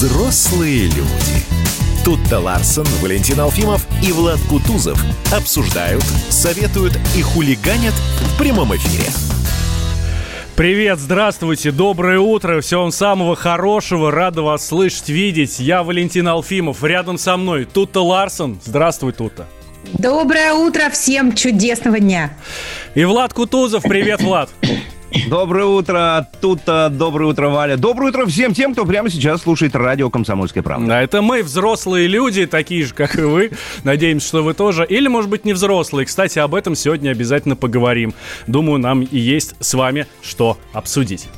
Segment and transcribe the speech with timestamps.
[0.00, 1.42] Взрослые люди.
[2.04, 4.96] Тут-то Ларсон, Валентин Алфимов и Влад Кутузов
[5.32, 9.06] обсуждают, советуют и хулиганят в прямом эфире.
[10.54, 15.58] Привет, здравствуйте, доброе утро, всего вам самого хорошего, рада вас слышать, видеть.
[15.58, 18.60] Я Валентин Алфимов, рядом со мной Тута Ларсон.
[18.64, 19.48] Здравствуй, Тута.
[19.94, 22.30] Доброе утро всем, чудесного дня.
[22.94, 24.48] И Влад Кутузов, привет, Влад.
[25.28, 27.76] Доброе утро, тут доброе утро, Валя.
[27.76, 30.98] Доброе утро всем тем, кто прямо сейчас слушает радио «Комсомольская правда».
[30.98, 33.50] А это мы, взрослые люди, такие же, как и вы.
[33.84, 34.84] Надеемся, что вы тоже.
[34.84, 36.04] Или, может быть, не взрослые.
[36.04, 38.12] Кстати, об этом сегодня обязательно поговорим.
[38.46, 41.28] Думаю, нам и есть с вами что обсудить.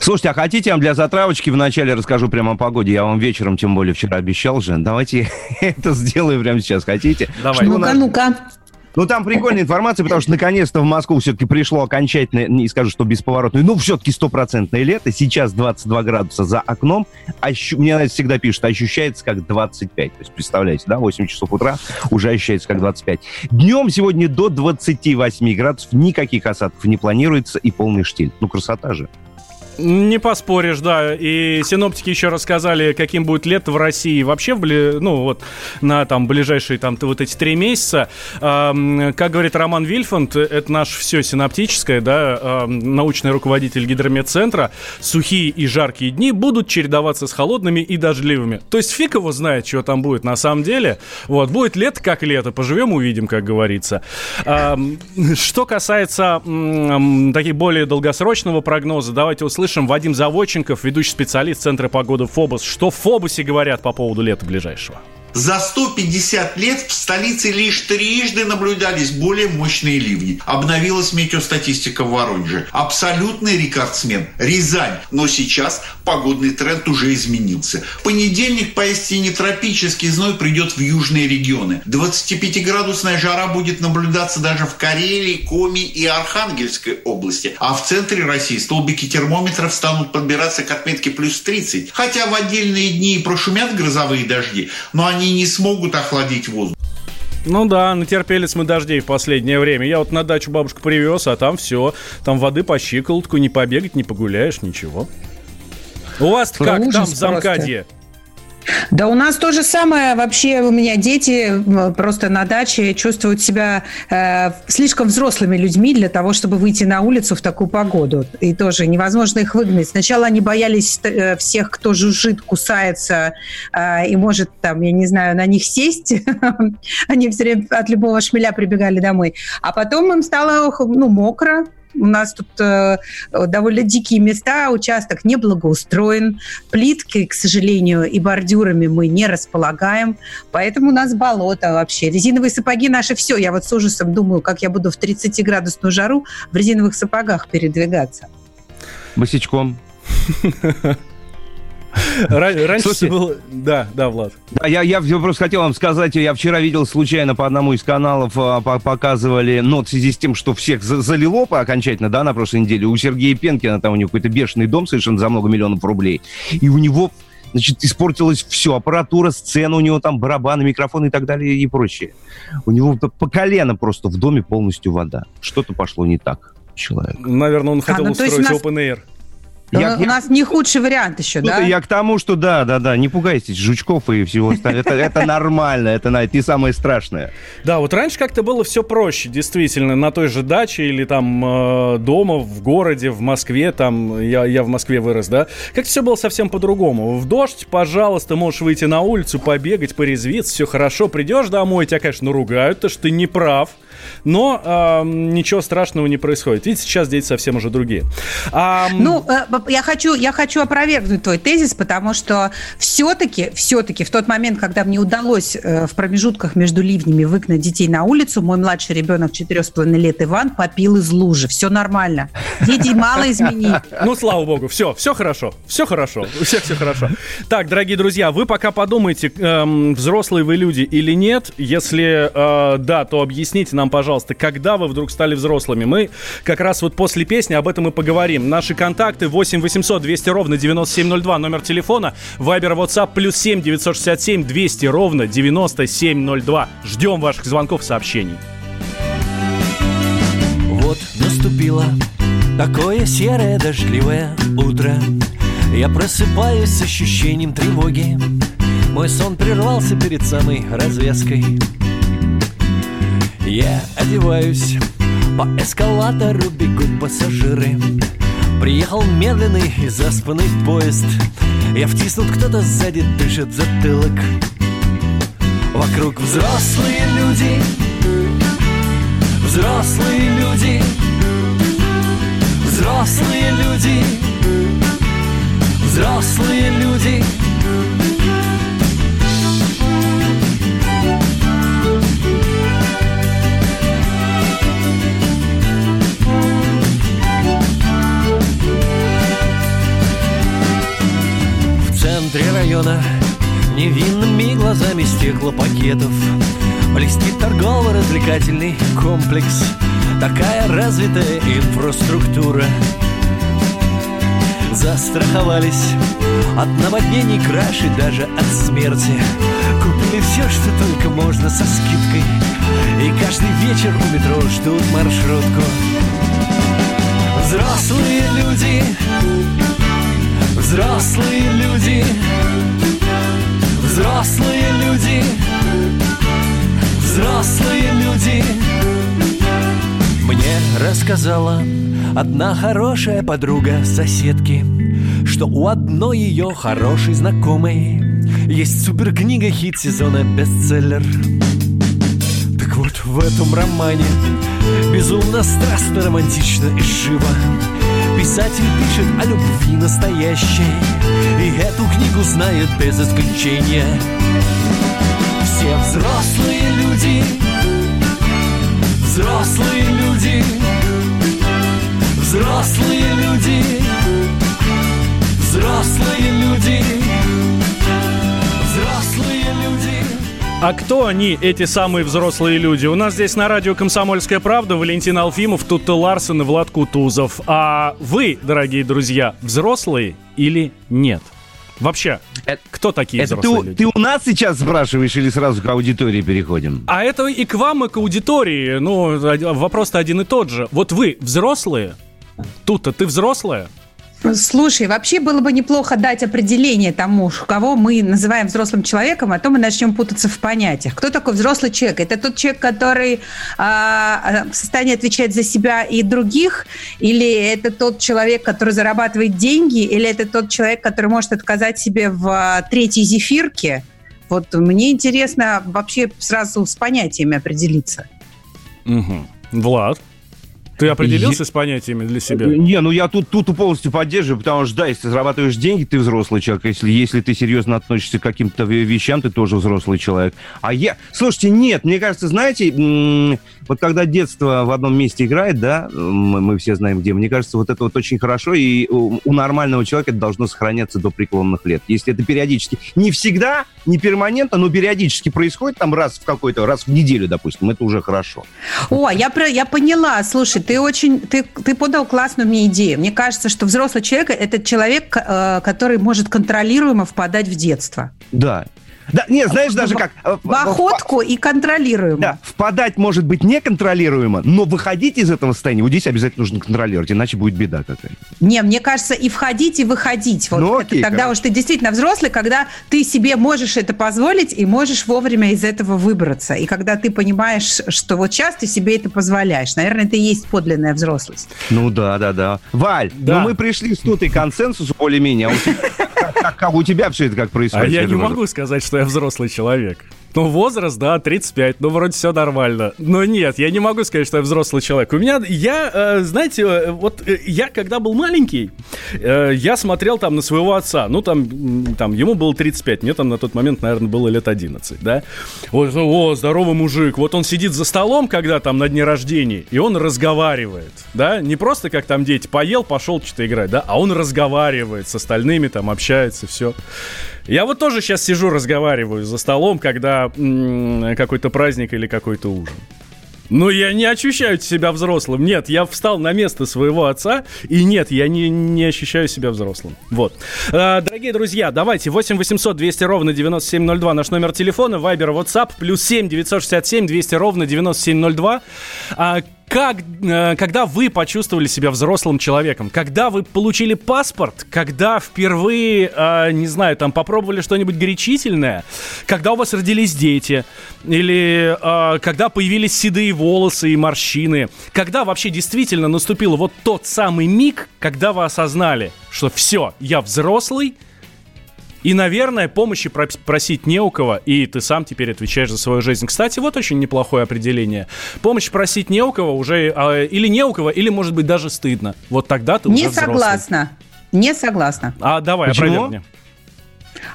[0.00, 2.92] Слушайте, а хотите, я вам для затравочки вначале расскажу прямо о погоде?
[2.92, 4.76] Я вам вечером, тем более, вчера обещал же.
[4.76, 6.84] Давайте это сделаем прямо сейчас.
[6.84, 7.28] Хотите?
[7.42, 7.66] Давай.
[7.66, 8.36] Ну-ка, ну-ка.
[8.96, 13.04] Ну, там прикольная информация, потому что наконец-то в Москву все-таки пришло окончательно, не скажу, что
[13.04, 15.12] бесповоротное, ну, все-таки стопроцентное лето.
[15.12, 17.06] Сейчас 22 градуса за окном.
[17.40, 17.78] Ощу...
[17.78, 20.12] Мне знаете, всегда пишут, ощущается как 25.
[20.12, 21.76] То есть, представляете, да, 8 часов утра
[22.10, 23.20] уже ощущается как 25.
[23.50, 28.32] Днем сегодня до 28 градусов, никаких осадков не планируется и полный штиль.
[28.40, 29.08] Ну, красота же.
[29.78, 31.14] Не поспоришь, да.
[31.14, 34.66] И синоптики еще рассказали, каким будет лето в России вообще, в,
[35.00, 35.42] ну, вот
[35.80, 38.08] на там ближайшие там вот эти три месяца.
[38.40, 46.10] Как говорит Роман Вильфанд, это наш все синоптическое, да, научный руководитель гидрометцентра, сухие и жаркие
[46.10, 48.60] дни будут чередоваться с холодными и дождливыми.
[48.70, 50.98] То есть фиг его знает, что там будет на самом деле.
[51.28, 54.02] Вот, будет лето как лето, поживем, увидим, как говорится.
[54.44, 56.42] Что касается
[57.32, 62.62] таких более долгосрочного прогноза, давайте услышим услышим Вадим Заводченков, ведущий специалист Центра погоды ФОБОС.
[62.62, 64.98] Что в ФОБОСе говорят по поводу лета ближайшего?
[65.34, 70.40] За 150 лет в столице лишь трижды наблюдались более мощные ливни.
[70.46, 72.66] Обновилась метеостатистика в Воронеже.
[72.72, 74.98] Абсолютный рекордсмен– Рязань.
[75.10, 77.84] Но сейчас погодный тренд уже изменился.
[77.98, 81.82] В понедельник поистине тропический зной придет в южные регионы.
[81.86, 87.54] 25-градусная жара будет наблюдаться даже в Карелии, Коми и Архангельской области.
[87.60, 91.90] А в центре России столбики термометров станут подбираться к отметке плюс 30.
[91.92, 96.76] Хотя в отдельные дни прошумят грозовые дожди, но они они не смогут охладить воздух.
[97.44, 99.86] Ну да, натерпелись мы дождей в последнее время.
[99.86, 101.94] Я вот на дачу бабушку привез, а там все.
[102.24, 105.08] Там воды по щиколотку, не побегать, не погуляешь, ничего.
[106.20, 107.84] У вас как там в Замкадье?
[107.84, 107.97] Просто.
[108.90, 110.14] Да у нас то же самое.
[110.14, 111.52] Вообще у меня дети
[111.96, 117.34] просто на даче чувствуют себя э, слишком взрослыми людьми для того, чтобы выйти на улицу
[117.34, 118.24] в такую погоду.
[118.40, 119.88] И тоже невозможно их выгнать.
[119.88, 123.34] Сначала они боялись э, всех, кто жужжит, кусается
[123.72, 126.14] э, и может там, я не знаю, на них сесть.
[127.08, 129.34] они все время от любого шмеля прибегали домой.
[129.62, 131.66] А потом им стало ну, мокро,
[132.00, 132.98] у нас тут э,
[133.32, 140.18] довольно дикие места, участок не благоустроен, плиткой, к сожалению, и бордюрами мы не располагаем,
[140.52, 142.10] поэтому у нас болото вообще.
[142.10, 143.36] Резиновые сапоги наши все.
[143.36, 148.28] Я вот с ужасом думаю, как я буду в 30-градусную жару в резиновых сапогах передвигаться.
[149.16, 149.78] Босичком.
[152.28, 153.36] Раньше Слушайте, было...
[153.50, 154.32] Да, да, Влад.
[154.52, 158.32] Да, я, я просто хотел вам сказать, я вчера видел случайно по одному из каналов,
[158.36, 162.60] а, показывали, но в связи с тем, что всех залило по окончательно, да, на прошлой
[162.60, 166.20] неделе, у Сергея Пенкина там у него какой-то бешеный дом совершенно за много миллионов рублей,
[166.50, 167.10] и у него
[167.52, 168.74] значит, испортилось все.
[168.74, 172.14] Аппаратура, сцена у него там, барабаны, микрофоны и так далее и прочее.
[172.66, 175.24] У него по колено просто в доме полностью вода.
[175.40, 177.18] Что-то пошло не так человек.
[177.18, 178.62] Наверное, он хотел а, ну, устроить нас...
[178.62, 179.00] open air.
[179.70, 180.06] Я, у я...
[180.06, 181.58] нас не худший вариант еще, да?
[181.58, 184.80] Я к тому, что да, да, да, не пугайтесь жучков и всего остального.
[184.80, 187.32] Это, это нормально, это не самое страшное.
[187.64, 191.98] Да, вот раньше как-то было все проще, действительно, на той же даче или там э,
[191.98, 196.14] дома, в городе, в Москве, там, я, я в Москве вырос, да, как-то все было
[196.14, 197.18] совсем по-другому.
[197.18, 202.32] В дождь, пожалуйста, можешь выйти на улицу, побегать, порезвиться, все хорошо, придешь домой, тебя, конечно,
[202.32, 203.70] ругают, то что ты не прав,
[204.24, 206.66] но э, ничего страшного не происходит.
[206.66, 208.04] Видите, сейчас дети совсем уже другие.
[208.52, 214.10] А, ну, э, я хочу, я хочу опровергнуть твой тезис, потому что все-таки, все-таки в
[214.10, 218.58] тот момент, когда мне удалось э, в промежутках между ливнями выгнать детей на улицу, мой
[218.58, 221.48] младший ребенок 4,5 лет Иван попил из лужи.
[221.48, 222.28] Все нормально.
[222.60, 223.82] Дети мало изменили.
[224.04, 227.08] Ну, слава богу, все, все хорошо, все хорошо, у всех все хорошо.
[227.48, 231.52] Так, дорогие друзья, вы пока подумайте, эм, взрослые вы люди или нет.
[231.58, 233.97] Если э, да, то объясните нам, пожалуйста,
[234.34, 235.84] когда вы вдруг стали взрослыми.
[235.84, 236.10] Мы
[236.44, 238.48] как раз вот после песни об этом и поговорим.
[238.48, 244.44] Наши контакты 8 8 800 200 ровно 9702, номер телефона, Вайбер, WhatsApp, плюс 7 967
[244.44, 246.68] 200 ровно 9702.
[246.84, 248.36] Ждем ваших звонков, сообщений.
[250.68, 251.84] Вот наступило
[252.56, 254.94] такое серое дождливое утро.
[255.74, 258.18] Я просыпаюсь с ощущением тревоги
[258.92, 261.44] Мой сон прервался перед самой развязкой
[263.48, 264.76] Я одеваюсь
[265.38, 267.78] По эскалатору бегут пассажиры.
[268.60, 271.06] Приехал медленный и заспанный поезд.
[271.74, 274.12] Я втиснут, кто-то сзади дышит затылок.
[275.72, 277.58] Вокруг взрослые люди.
[279.46, 280.82] Взрослые люди.
[282.66, 284.04] Взрослые люди.
[285.86, 287.24] Взрослые люди
[302.38, 303.02] центре района.
[303.76, 306.12] Невинными глазами стеклопакетов.
[306.94, 309.64] Блестит торгово-развлекательный комплекс.
[310.20, 312.64] Такая развитая инфраструктура.
[314.72, 315.94] Застраховались
[316.56, 319.20] от наводнений, краш даже от смерти.
[319.82, 322.22] Купили все, что только можно со скидкой.
[323.02, 325.62] И каждый вечер у метро ждут маршрутку.
[327.44, 328.84] Взрослые люди
[330.70, 332.04] Взрослые люди.
[333.84, 335.24] Взрослые люди.
[337.00, 338.44] Взрослые люди.
[340.24, 341.62] Мне рассказала
[342.14, 344.62] одна хорошая подруга соседки
[345.24, 348.02] Что у одной ее хорошей знакомой
[348.46, 351.02] Есть суперкнига хит сезона бестселлер
[352.58, 354.04] Так вот в этом романе
[354.92, 357.77] Безумно страстно, романтично и живо
[358.18, 360.74] Писатель пишет о любви настоящей
[361.40, 363.86] И эту книгу знает без исключения.
[365.44, 367.22] Все взрослые люди
[369.04, 370.44] Взрослые люди
[372.16, 373.62] Взрослые люди
[375.38, 377.07] Взрослые люди
[380.60, 382.86] А кто они, эти самые взрослые люди?
[382.86, 387.40] У нас здесь на радио «Комсомольская правда» Валентин Алфимов, Тутта Ларсен и Влад Кутузов.
[387.46, 391.22] А вы, дорогие друзья, взрослые или нет?
[391.78, 393.76] Вообще, Это- кто такие Это взрослые ты, люди?
[393.76, 396.82] ты у нас сейчас спрашиваешь или сразу к аудитории переходим?
[396.88, 398.78] А это и к вам, и к аудитории.
[398.78, 399.16] Ну,
[399.54, 400.66] вопрос-то один и тот же.
[400.72, 401.94] Вот вы взрослые?
[402.64, 403.68] Тут-то ты взрослая?
[404.34, 409.48] Слушай, вообще было бы неплохо дать определение тому, кого мы называем взрослым человеком, а то
[409.48, 410.96] мы начнем путаться в понятиях.
[410.96, 412.00] Кто такой взрослый человек?
[412.00, 413.20] Это тот человек, который
[413.58, 416.66] а, в состоянии отвечать за себя и других,
[416.98, 422.10] или это тот человек, который зарабатывает деньги, или это тот человек, который может отказать себе
[422.10, 423.84] в а, третьей зефирке?
[424.28, 428.08] Вот мне интересно вообще сразу с понятиями определиться.
[428.84, 429.26] Угу.
[429.52, 430.00] Влад,
[430.78, 432.46] ты определился с понятиями для себя?
[432.46, 435.98] Не, ну я тут, тут полностью поддерживаю, потому что, да, если ты зарабатываешь деньги, ты
[435.98, 436.64] взрослый человек.
[436.64, 440.34] Если, если ты серьезно относишься к каким-то ве- вещам, ты тоже взрослый человек.
[440.60, 440.96] А я...
[441.12, 442.70] Слушайте, нет, мне кажется, знаете,
[443.66, 447.56] вот когда детство в одном месте играет, да, мы, мы все знаем где, мне кажется,
[447.56, 451.64] вот это вот очень хорошо, и у, у нормального человека это должно сохраняться до преклонных
[451.66, 451.82] лет.
[451.88, 456.84] Если это периодически, не всегда, не перманентно, но периодически происходит там раз в какой-то, раз
[456.84, 458.44] в неделю, допустим, это уже хорошо.
[458.90, 460.22] О, я, про, я поняла.
[460.22, 462.98] Слушай, ты очень, ты, ты подал классную мне идею.
[462.98, 468.12] Мне кажется, что взрослый человек– это человек, э, который может контролируемо впадать в детство.
[468.32, 468.66] Да.
[469.12, 470.12] Да, нет, знаешь, даже как...
[470.24, 472.18] э, В охотку и контролируемо.
[472.18, 477.10] Да, впадать может быть неконтролируемо, но выходить из этого состояния вот здесь обязательно нужно контролировать,
[477.12, 478.12] иначе будет беда какая.
[478.40, 480.50] Не, мне кажется, и входить, и выходить.
[480.50, 481.32] Вот Ну, это окей, тогда хорошо.
[481.32, 485.96] уж ты действительно взрослый, когда ты себе можешь это позволить и можешь вовремя из этого
[485.96, 486.54] выбраться.
[486.54, 489.76] И когда ты понимаешь, что вот сейчас ты себе это позволяешь.
[489.76, 491.48] Наверное, это и есть подлинная взрослость.
[491.70, 492.60] Ну да, да, да.
[492.72, 493.38] Валь, Да.
[493.40, 495.74] ну мы пришли с тут и консенсусу более-менее, а у тебя,
[496.14, 497.90] как, как- как у тебя все это как А происходит?
[497.90, 500.04] я скажи, не могу сказать, что я взрослый человек.
[500.34, 502.92] Ну, возраст, да, 35, ну, вроде все нормально.
[502.98, 505.12] Но нет, я не могу сказать, что я взрослый человек.
[505.12, 508.70] У меня, я, э, знаете, э, вот э, я, когда был маленький,
[509.20, 511.08] я смотрел там на своего отца.
[511.08, 515.02] Ну, там, там, ему было 35, мне там на тот момент, наверное, было лет 11,
[515.02, 515.22] да?
[515.72, 517.18] Вот, о, здоровый мужик.
[517.18, 521.40] Вот он сидит за столом, когда там на дне рождения, и он разговаривает, да?
[521.40, 523.82] Не просто как там дети, поел, пошел что-то играть, да?
[523.86, 526.74] А он разговаривает с остальными, там, общается, все.
[527.48, 530.30] Я вот тоже сейчас сижу, разговариваю за столом, когда
[531.16, 532.74] какой-то праздник или какой-то ужин.
[533.50, 535.44] Но я не ощущаю себя взрослым.
[535.44, 539.96] Нет, я встал на место своего отца, и нет, я не, не ощущаю себя взрослым.
[540.10, 540.34] Вот.
[540.70, 546.02] А, дорогие друзья, давайте 8 800 200 ровно 9702 наш номер телефона, Вайбер, WhatsApp, плюс
[546.02, 548.60] 7 967 200 ровно 9702.
[549.16, 552.90] А как, э, когда вы почувствовали себя взрослым человеком?
[552.90, 554.66] Когда вы получили паспорт?
[554.70, 558.84] Когда впервые, э, не знаю, там попробовали что-нибудь горячительное?
[559.26, 560.64] Когда у вас родились дети?
[561.04, 564.68] Или э, когда появились седые волосы и морщины?
[564.92, 570.94] Когда вообще действительно наступил вот тот самый миг, когда вы осознали, что все, я взрослый,
[572.08, 576.24] и, наверное, помощи просить не у кого, и ты сам теперь отвечаешь за свою жизнь.
[576.24, 578.06] Кстати, вот очень неплохое определение.
[578.40, 581.68] Помощь просить не у кого уже, а, или не у кого, или, может быть, даже
[581.68, 582.14] стыдно.
[582.30, 583.34] Вот тогда ты не уже взрослый.
[583.34, 583.90] Не согласна.
[584.32, 585.14] Не согласна.
[585.20, 586.04] А давай, Почему?
[586.04, 586.22] опровергни.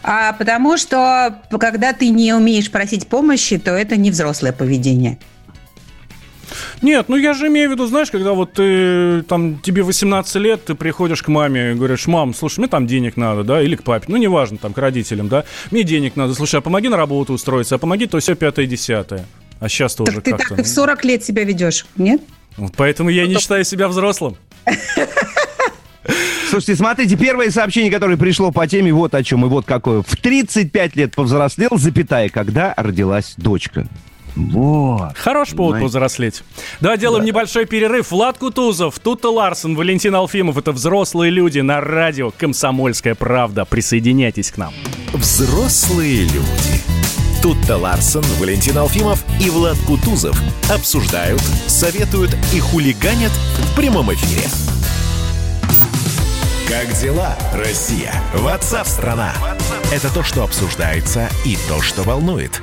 [0.02, 5.20] А потому что, когда ты не умеешь просить помощи, то это не взрослое поведение.
[6.82, 10.66] Нет, ну я же имею в виду, знаешь, когда вот ты, там, тебе 18 лет,
[10.66, 13.84] ты приходишь к маме и говоришь, мам, слушай, мне там денег надо, да, или к
[13.84, 17.34] папе, ну, неважно, там, к родителям, да, мне денег надо, слушай, а помоги на работу
[17.34, 19.26] устроиться, а помоги то все пятое, десятое.
[19.60, 20.50] А сейчас так уже ты как-то...
[20.50, 22.22] так и в 40 лет себя ведешь, нет?
[22.58, 24.38] Вот поэтому я не считаю себя взрослым.
[26.50, 30.04] Слушайте, смотрите, первое сообщение, которое пришло по теме, вот о чем и вот какое.
[30.04, 33.88] В 35 лет повзрослел, запятая, когда родилась дочка.
[34.36, 35.18] Вот.
[35.18, 35.86] Хороший повод Знаете.
[35.86, 36.44] повзрослеть.
[36.80, 38.12] Да, делаем небольшой перерыв.
[38.12, 40.58] Влад Кутузов, Тута Ларсен, Валентин Алфимов.
[40.58, 43.66] Это взрослые люди на радио «Комсомольская правда».
[43.66, 44.74] Присоединяйтесь к нам.
[45.14, 46.82] Взрослые люди.
[47.44, 50.40] Тут-то Ларсон, Валентин Алфимов и Влад Кутузов
[50.74, 54.48] обсуждают, советуют и хулиганят в прямом эфире.
[56.70, 58.14] Как дела, Россия?
[58.34, 59.34] Ватсап-страна!
[59.92, 62.62] Это то, что обсуждается и то, что волнует.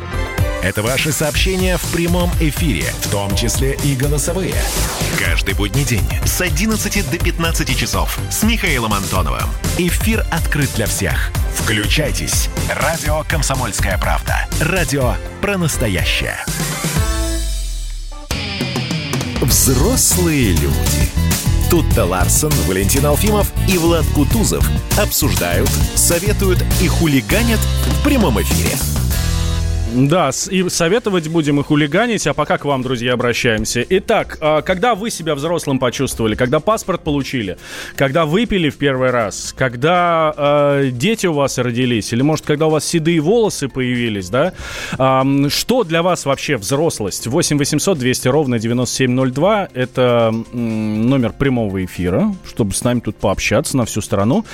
[0.63, 4.55] Это ваши сообщения в прямом эфире, в том числе и голосовые.
[5.19, 9.49] Каждый будний день с 11 до 15 часов с Михаилом Антоновым.
[9.79, 11.33] Эфир открыт для всех.
[11.55, 12.51] Включайтесь.
[12.69, 14.47] Радио «Комсомольская правда».
[14.61, 16.37] Радио про настоящее.
[19.41, 21.11] Взрослые люди.
[21.71, 28.77] Тут-то Ларсон, Валентин Алфимов и Влад Кутузов обсуждают, советуют и хулиганят в прямом эфире.
[29.93, 33.85] Да, и советовать будем и хулиганить, а пока к вам, друзья, обращаемся.
[33.89, 37.59] Итак, а, когда вы себя взрослым почувствовали, когда паспорт получили,
[37.97, 42.71] когда выпили в первый раз, когда э, дети у вас родились, или, может, когда у
[42.71, 44.53] вас седые волосы появились, да?
[44.97, 47.27] Ам, что для вас вообще взрослость?
[47.27, 53.77] 8 800 200 ровно 9702– это м, номер прямого эфира, чтобы с нами тут пообщаться
[53.77, 54.45] на всю страну.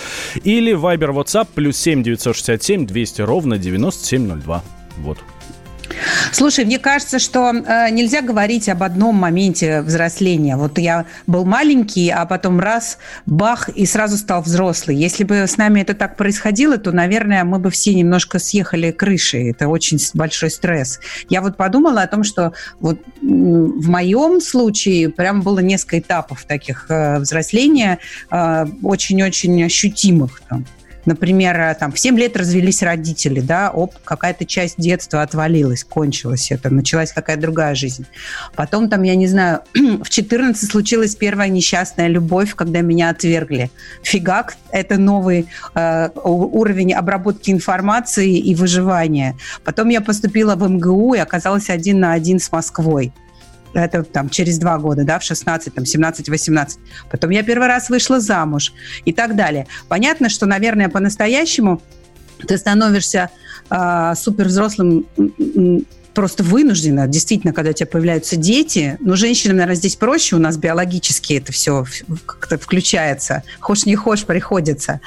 [0.44, 4.62] Или Viber WhatsApp плюс 7 967 200 ровно 9702.
[4.98, 5.18] Вот.
[6.32, 10.56] Слушай, мне кажется, что э, нельзя говорить об одном моменте взросления.
[10.56, 14.96] Вот я был маленький, а потом раз, бах, и сразу стал взрослый.
[14.96, 19.50] Если бы с нами это так происходило, то, наверное, мы бы все немножко съехали крышей.
[19.50, 21.00] Это очень большой стресс.
[21.28, 26.86] Я вот подумала о том, что вот в моем случае прям было несколько этапов таких
[26.88, 27.98] э, взросления,
[28.30, 30.42] э, очень-очень ощутимых.
[30.48, 30.66] Там.
[31.06, 36.50] Например, э, там в 7 лет развелись родители, да, оп, какая-то часть детства отвалилась, кончилась
[36.50, 38.06] это, началась какая-то другая жизнь.
[38.54, 43.70] Потом там, я не знаю, в 14 случилась первая несчастная любовь, когда меня отвергли.
[44.02, 49.36] Фигак, это новый э, уровень обработки информации и выживания.
[49.64, 53.12] Потом я поступила в МГУ и оказалась один на один с Москвой.
[53.76, 56.78] Это там через два года, да, в 16, там, 17-18.
[57.10, 58.72] Потом я первый раз вышла замуж
[59.04, 59.66] и так далее.
[59.88, 61.82] Понятно, что, наверное, по-настоящему
[62.46, 63.30] ты становишься
[63.70, 68.96] э, супервзрослым м, м, просто вынуждена, действительно, когда у тебя появляются дети.
[69.00, 71.84] Но женщинам, наверное, здесь проще, у нас биологически это все
[72.24, 73.42] как-то включается.
[73.60, 75.00] Хошь не хошь, приходится.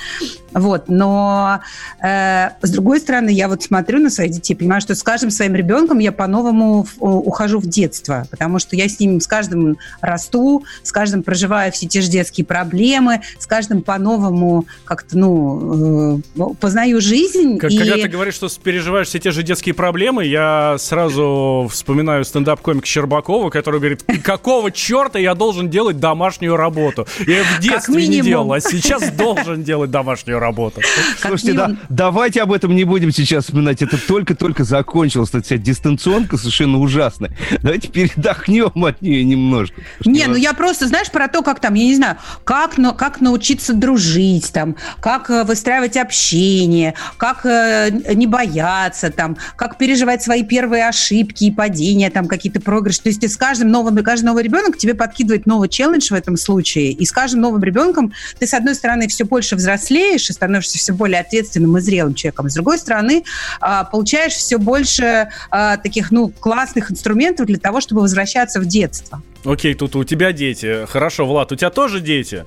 [0.53, 1.61] Вот, но
[2.03, 5.55] э, с другой стороны, я вот смотрю на своих детей, понимаю, что с каждым своим
[5.55, 10.91] ребенком я по-новому ухожу в детство, потому что я с ним с каждым расту, с
[10.91, 17.57] каждым проживаю все те же детские проблемы, с каждым по-новому как-то, ну, э, познаю жизнь.
[17.57, 17.77] Как- и...
[17.77, 23.49] Когда ты говоришь, что переживаешь все те же детские проблемы, я сразу вспоминаю стендап-комик Щербакова,
[23.49, 27.07] который говорит, какого черта я должен делать домашнюю работу?
[27.25, 30.81] Я в детстве не делал, а сейчас должен делать домашнюю работу.
[31.21, 33.81] Слушайте, да, давайте об этом не будем сейчас вспоминать.
[33.81, 37.31] Это только-только закончилась, так сказать, дистанционка совершенно ужасная.
[37.61, 39.81] Давайте передохнем от нее немножко.
[40.05, 43.21] Не, ну я просто, знаешь, про то, как там, я не знаю, как, на- как
[43.21, 50.43] научиться дружить, там, как э, выстраивать общение, как э, не бояться, там, как переживать свои
[50.43, 53.01] первые ошибки, и падения, там какие-то проигрыши.
[53.01, 56.37] То есть ты с каждым новым, каждый новый ребенок тебе подкидывает новый челлендж в этом
[56.37, 56.91] случае.
[56.91, 60.93] И с каждым новым ребенком ты, с одной стороны, все больше взрослеешь и становишься все
[60.93, 62.49] более ответственным и зрелым человеком.
[62.49, 63.23] С другой стороны,
[63.61, 69.21] а, получаешь все больше а, таких, ну, классных инструментов для того, чтобы возвращаться в детство.
[69.45, 70.85] Окей, тут у тебя дети.
[70.87, 72.45] Хорошо, Влад, у тебя тоже дети?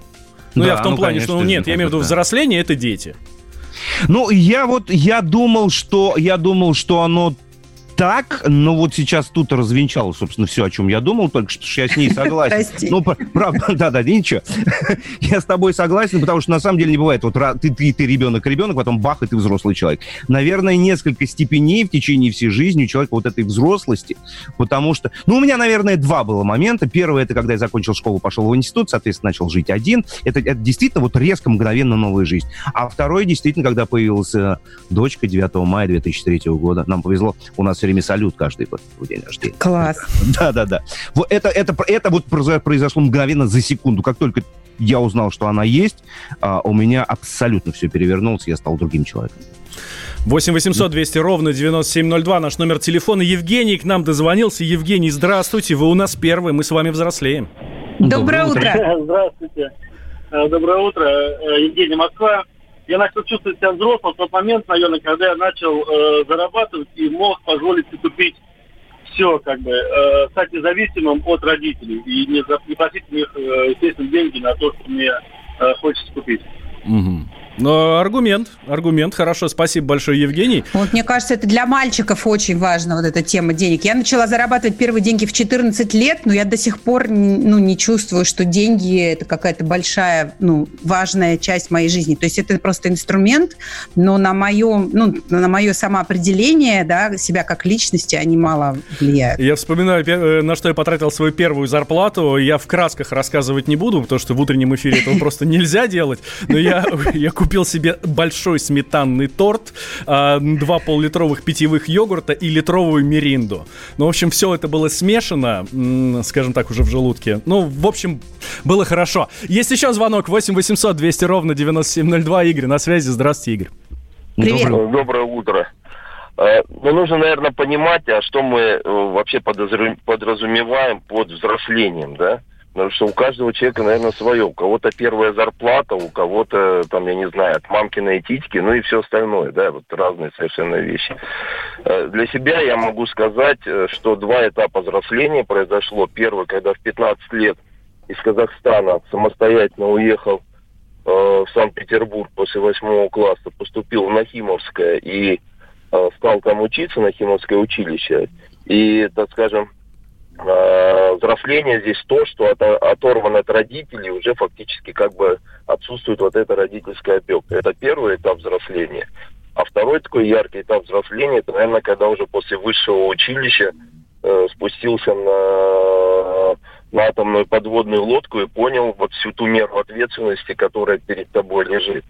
[0.55, 2.03] Ну, да, я в том ну, плане, конечно, что, ну, нет, я имею в виду,
[2.03, 3.17] взросление– это дети.
[4.09, 7.35] Ну, я вот, я думал, что, я думал, что оно
[8.03, 11.87] так, но вот сейчас тут развенчал, собственно, все, о чем я думал, только что я
[11.87, 12.57] с ней согласен.
[12.57, 12.91] Прости.
[12.91, 14.41] Ну, правда, да-да, ничего.
[15.21, 17.23] я с тобой согласен, потому что на самом деле не бывает.
[17.23, 20.01] Вот ты, ты, ты ребенок, ребенок, потом бах, и ты взрослый человек.
[20.27, 24.17] Наверное, несколько степеней в течение всей жизни у человека вот этой взрослости,
[24.57, 25.13] потому что...
[25.27, 26.89] Ну, у меня, наверное, два было момента.
[26.89, 30.05] Первый, это когда я закончил школу, пошел в институт, соответственно, начал жить один.
[30.25, 32.49] Это, это действительно вот резко, мгновенно новая жизнь.
[32.75, 34.35] А второй, действительно, когда появилась
[34.91, 36.83] дочка 9 мая 2003 года.
[36.89, 39.55] Нам повезло, у нас время салют каждый год в день рождения.
[39.59, 39.99] Класс.
[40.41, 40.83] Да-да-да.
[41.15, 44.03] Вот это, это, это вот произошло мгновенно за секунду.
[44.03, 44.43] Как только
[44.79, 46.03] я узнал, что она есть,
[46.41, 49.43] а, у меня абсолютно все перевернулось, я стал другим человеком.
[50.25, 53.23] 8 800 200 ровно 9702, наш номер телефона.
[53.23, 54.65] Евгений к нам дозвонился.
[54.65, 57.49] Евгений, здравствуйте, вы у нас первый, мы с вами взрослеем.
[57.99, 58.99] Доброе, Доброе утро.
[59.05, 59.71] Здравствуйте.
[60.31, 62.45] Э, доброе утро, э, Евгений Москва
[62.87, 67.09] я начал чувствовать себя взрослым в тот момент, наверное, когда я начал э, зарабатывать и
[67.09, 68.37] мог позволить себе купить
[69.13, 73.71] все, как бы, э, стать независимым от родителей и не, не просить у них, э,
[73.71, 76.41] естественно, деньги на то, что мне э, хочется купить.
[76.85, 77.42] Угу.
[77.59, 80.65] Но аргумент, аргумент, хорошо, спасибо большое, Евгений.
[80.73, 83.85] Вот мне кажется, это для мальчиков очень важно, вот эта тема денег.
[83.85, 87.77] Я начала зарабатывать первые деньги в 14 лет, но я до сих пор ну, не
[87.77, 92.15] чувствую, что деньги– это какая-то большая, ну, важная часть моей жизни.
[92.15, 93.57] То есть это просто инструмент,
[93.95, 99.41] но на мое, ну, на мое самоопределение, да, себя как личности, они мало влияют.
[99.41, 102.37] Я вспоминаю, э, на что я потратил свою первую зарплату.
[102.39, 106.21] Я в красках рассказывать не буду, потому что в утреннем эфире этого просто нельзя делать.
[106.49, 109.73] Но я, я купил себе большой сметанный торт,
[110.07, 113.67] а, два пол-литровых питьевых йогурта и литровую меринду.
[113.99, 115.67] Ну, в общем, все это было смешано,
[116.23, 117.41] скажем так, уже в желудке.
[117.47, 118.21] Ну, в общем,
[118.65, 119.29] было хорошо.
[119.43, 122.45] Есть еще звонок 8 800 200 ровно 9702.
[122.45, 123.09] Игорь, на связи.
[123.09, 123.73] Здравствуйте, Игорь.
[124.37, 124.69] Привет.
[124.69, 125.69] Доброе, доброе утро.
[126.39, 132.41] Э, ну, нужно, наверное, понимать, а что мы э, вообще подразумеваем под взрослением, да?
[132.73, 134.45] Потому что у каждого человека, наверное, свое.
[134.45, 138.81] У кого-то первая зарплата, у кого-то, там, я не знаю, от мамкиной титьки, ну и
[138.81, 141.15] все остальное, да, вот разные совершенно вещи.
[141.85, 146.07] Э, для себя я могу сказать, э, что два этапа взросления произошло.
[146.07, 147.59] Первый, когда в 15 лет
[148.09, 150.41] из Казахстана самостоятельно уехал
[151.05, 155.41] э, в Санкт-Петербург после восьмого класса, поступил в Нахимовское и
[156.17, 158.31] стал там учиться, Нахимовское училище.
[158.65, 159.69] И, так скажем,
[160.39, 166.57] взросление здесь то, что от, оторван от родителей, уже фактически как бы отсутствует вот эта
[166.57, 167.55] родительская опека.
[167.55, 169.09] Это первый этап взросления.
[169.55, 173.73] А второй такой яркий этап взросления, это, наверное, когда уже после высшего училища
[174.23, 176.57] э, спустился на,
[176.91, 182.05] на атомную подводную лодку и понял вот всю ту меру ответственности, которая перед тобой лежит.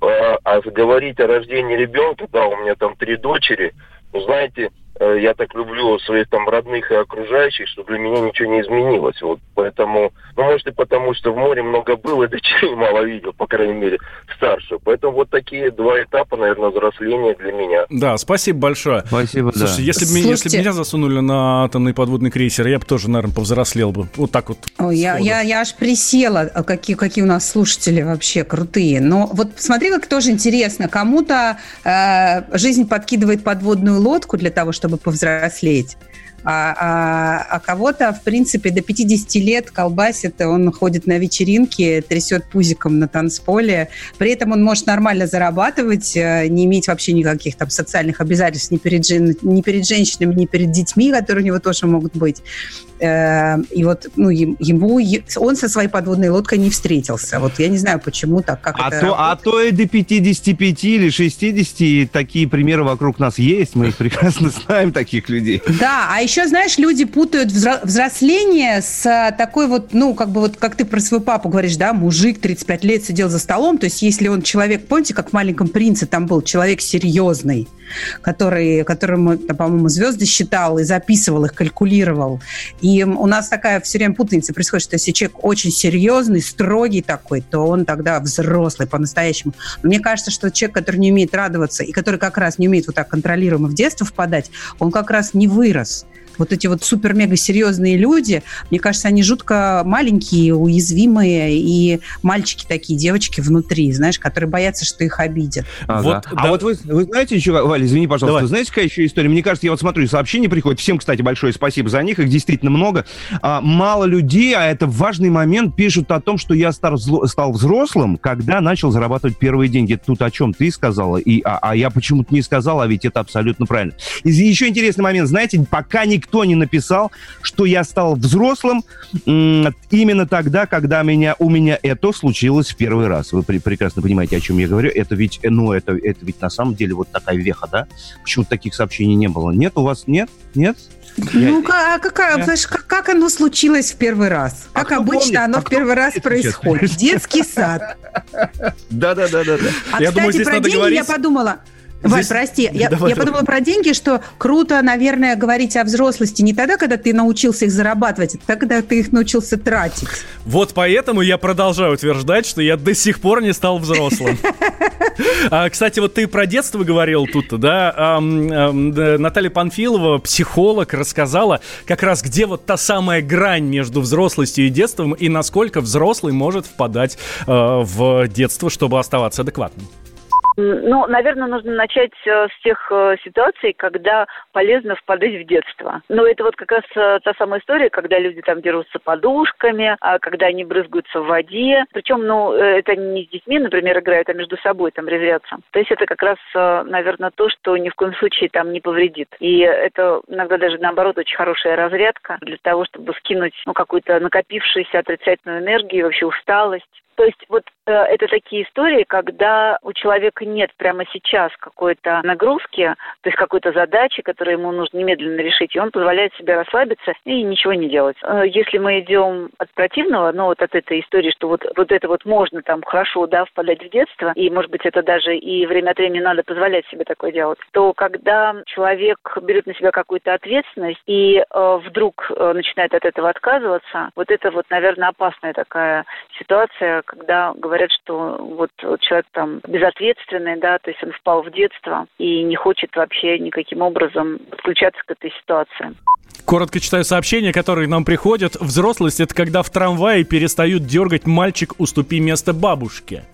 [0.00, 3.72] А, а говорить о рождении ребенка, да, у меня там три дочери,
[4.12, 8.52] ну, знаете, Э, я так люблю своих там родных и окружающих, что для меня ничего
[8.52, 9.20] не изменилось.
[9.22, 13.32] Вот поэтому, ну, может и потому, что в море много было, и дочерей мало видел,
[13.32, 13.98] по крайней мере,
[14.36, 14.80] старшую.
[14.84, 17.86] Поэтому вот такие два этапа, наверное, взросления для меня.
[17.90, 19.02] Да, спасибо большое.
[19.06, 19.82] Спасибо, Слушай, да.
[19.82, 20.30] если, Слушайте...
[20.30, 24.08] если бы меня засунули на атомный подводный крейсер, я бы тоже, наверное, повзрослел бы.
[24.16, 24.58] Вот так вот.
[24.78, 29.00] Ой, я, я, я аж присела, а какие, какие у нас слушатели вообще крутые.
[29.00, 30.88] Но вот смотри, как тоже интересно.
[30.88, 35.96] Кому-то э, жизнь подкидывает подводную лодку для того, чтобы чтобы повзрослеть.
[36.44, 42.44] А, а, а кого-то, в принципе, до 50 лет колбасит, он ходит на вечеринки, трясет
[42.46, 43.88] пузиком на танцполе.
[44.18, 48.78] При этом он может нормально зарабатывать, э, не иметь вообще никаких там социальных обязательств ни
[48.78, 49.08] перед,
[49.42, 52.42] ни перед женщинами, ни перед детьми, которые у него тоже могут быть.
[53.00, 55.00] Э, и вот ну, ему,
[55.36, 57.40] он со своей подводной лодкой не встретился.
[57.40, 60.84] Вот я не знаю, почему так, как а это то, А то и до 55
[60.84, 63.74] или 60 такие примеры вокруг нас есть.
[63.74, 65.62] Мы их прекрасно знаем, таких людей.
[65.80, 70.40] Да, а еще еще, знаешь, люди путают взросление с а, такой вот, ну, как бы
[70.40, 73.86] вот, как ты про своего папу говоришь, да, мужик 35 лет сидел за столом, то
[73.86, 77.66] есть если он человек, помните, как в «Маленьком принце» там был человек серьезный,
[78.22, 82.40] который, которому, по-моему, звезды считал и записывал их, калькулировал.
[82.80, 87.40] И у нас такая все время путаница происходит, что если человек очень серьезный, строгий такой,
[87.40, 89.52] то он тогда взрослый по-настоящему.
[89.82, 92.94] Мне кажется, что человек, который не умеет радоваться и который как раз не умеет вот
[92.94, 96.06] так контролируемо в детство впадать, он как раз не вырос
[96.40, 102.98] вот эти вот супер-мега серьезные люди, мне кажется, они жутко маленькие, уязвимые, и мальчики такие,
[102.98, 105.66] девочки внутри, знаешь, которые боятся, что их обидят.
[105.86, 106.30] А, вот, да.
[106.36, 108.48] а вот вы, вы знаете еще, Валя, извини, пожалуйста, Давай.
[108.48, 109.28] знаете, какая еще история?
[109.28, 112.70] Мне кажется, я вот смотрю, сообщения приходят, всем, кстати, большое спасибо за них, их действительно
[112.70, 113.04] много.
[113.42, 118.16] А, мало людей, а это важный момент, пишут о том, что я стал, стал взрослым,
[118.16, 119.98] когда начал зарабатывать первые деньги.
[120.04, 123.20] Тут о чем ты сказала, и, а, а я почему-то не сказал, а ведь это
[123.20, 123.92] абсолютно правильно.
[124.24, 127.10] И еще интересный момент, знаете, пока никто никто не написал,
[127.42, 128.84] что я стал взрослым
[129.26, 133.32] именно тогда, когда меня, у меня это случилось в первый раз.
[133.32, 134.90] Вы прекрасно понимаете, о чем я говорю.
[134.94, 137.88] Это ведь, ну, это, это ведь на самом деле вот такая веха, да?
[138.22, 139.50] Почему таких сообщений не было?
[139.50, 140.30] Нет, у вас нет?
[140.54, 140.76] Нет?
[141.32, 141.96] Ну, я...
[141.96, 142.46] а какая, я...
[142.46, 144.68] как, как оно случилось в первый раз?
[144.72, 145.36] А как обычно помнит?
[145.38, 146.94] оно а в первый раз происходит?
[146.96, 147.98] Детский сад.
[148.90, 149.56] Да-да-да.
[149.92, 150.98] А, я кстати, думаю, про деньги говорить...
[150.98, 151.56] я подумала.
[152.02, 156.54] Валь, прости, я, давай, я подумала про деньги, что круто, наверное, говорить о взрослости не
[156.54, 160.08] тогда, когда ты научился их зарабатывать, а тогда, когда ты их научился тратить.
[160.44, 164.38] Вот поэтому я продолжаю утверждать, что я до сих пор не стал взрослым.
[165.50, 168.20] А, кстати, вот ты про детство говорил тут, да?
[168.20, 175.12] Наталья Панфилова, психолог, рассказала как раз, где вот та самая грань между взрослостью и детством,
[175.12, 179.86] и насколько взрослый может впадать а, в детство, чтобы оставаться адекватным.
[180.60, 186.02] Ну, наверное, нужно начать э, с тех э, ситуаций, когда полезно впадать в детство.
[186.08, 190.18] Но это вот как раз э, та самая история, когда люди там дерутся подушками, а
[190.18, 191.84] когда они брызгаются в воде.
[191.92, 195.56] Причем, ну, это не с детьми, например, играют, а между собой там резвятся.
[195.70, 199.28] То есть это как раз, наверное, то, что ни в коем случае там не повредит.
[199.38, 204.98] И это иногда даже, наоборот, очень хорошая разрядка для того, чтобы скинуть ну, какую-то накопившуюся
[204.98, 206.84] отрицательную энергию, вообще усталость.
[207.20, 212.94] То есть вот э, это такие истории, когда у человека нет прямо сейчас какой-то нагрузки,
[213.20, 217.42] то есть какой-то задачи, которую ему нужно немедленно решить, и он позволяет себе расслабиться и
[217.42, 218.16] ничего не делать.
[218.22, 222.08] Э, если мы идем от противного, ну вот от этой истории, что вот, вот это
[222.08, 225.90] вот можно там хорошо, да, впадать в детство, и может быть это даже и время
[225.90, 231.02] от времени надо позволять себе такое делать, то когда человек берет на себя какую-то ответственность
[231.04, 236.06] и э, вдруг э, начинает от этого отказываться, вот это вот, наверное, опасная такая
[236.38, 238.70] ситуация, когда говорят, что вот,
[239.00, 243.82] человек там безответственный, да, то есть он впал в детство и не хочет вообще никаким
[243.82, 245.94] образом подключаться к этой ситуации.
[246.44, 248.56] Коротко читаю сообщения, которые нам приходят.
[248.56, 253.24] Взрослость– это когда в трамвае перестают дергать «мальчик, уступи место бабушке».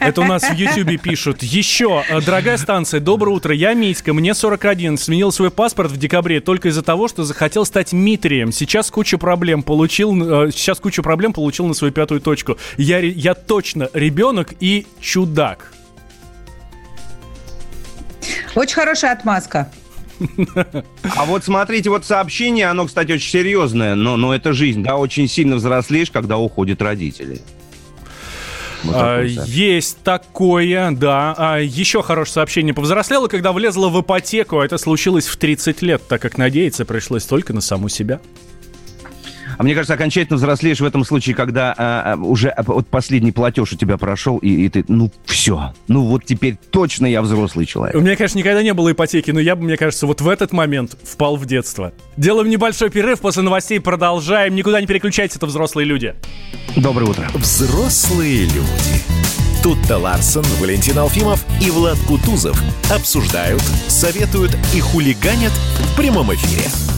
[0.00, 1.42] Это у нас в Ютьюбе пишут.
[1.42, 3.54] Еще, э, дорогая станция, доброе утро.
[3.54, 4.96] Я Митька, мне 41.
[4.96, 8.52] Сменил свой паспорт в декабре только из-за того, что захотел стать Митрием.
[8.52, 12.37] Сейчас куча проблем получил, э, сейчас кучу проблем получил на свою пятую точку.
[12.76, 15.72] Я, я точно ребенок и чудак.
[18.54, 19.70] Очень хорошая отмазка.
[21.16, 25.28] А вот смотрите, вот сообщение, оно, кстати, очень серьезное, но, но это жизнь, да, очень
[25.28, 27.40] сильно взрослеешь, когда уходят родители.
[28.84, 31.34] Вот а, есть такое, да.
[31.36, 32.74] А, еще хорошее сообщение.
[32.74, 34.60] Повзрослела, когда влезла в ипотеку.
[34.60, 38.20] А это случилось в 30 лет, так как надеяться пришлось только на саму себя.
[39.58, 43.72] А мне кажется, окончательно взрослеешь в этом случае, когда а, а уже вот последний платеж
[43.72, 45.74] у тебя прошел, и, и ты, ну, все.
[45.88, 47.96] Ну, вот теперь точно я взрослый человек.
[47.96, 50.52] У меня, конечно, никогда не было ипотеки, но я бы, мне кажется, вот в этот
[50.52, 51.92] момент впал в детство.
[52.16, 54.54] Делаем небольшой перерыв, после новостей продолжаем.
[54.54, 56.14] Никуда не переключайтесь, это взрослые люди.
[56.76, 57.28] Доброе утро.
[57.34, 59.02] Взрослые люди.
[59.64, 66.97] Тут-то Ларсон, Валентин Алфимов и Влад Кутузов обсуждают, советуют и хулиганят в прямом эфире.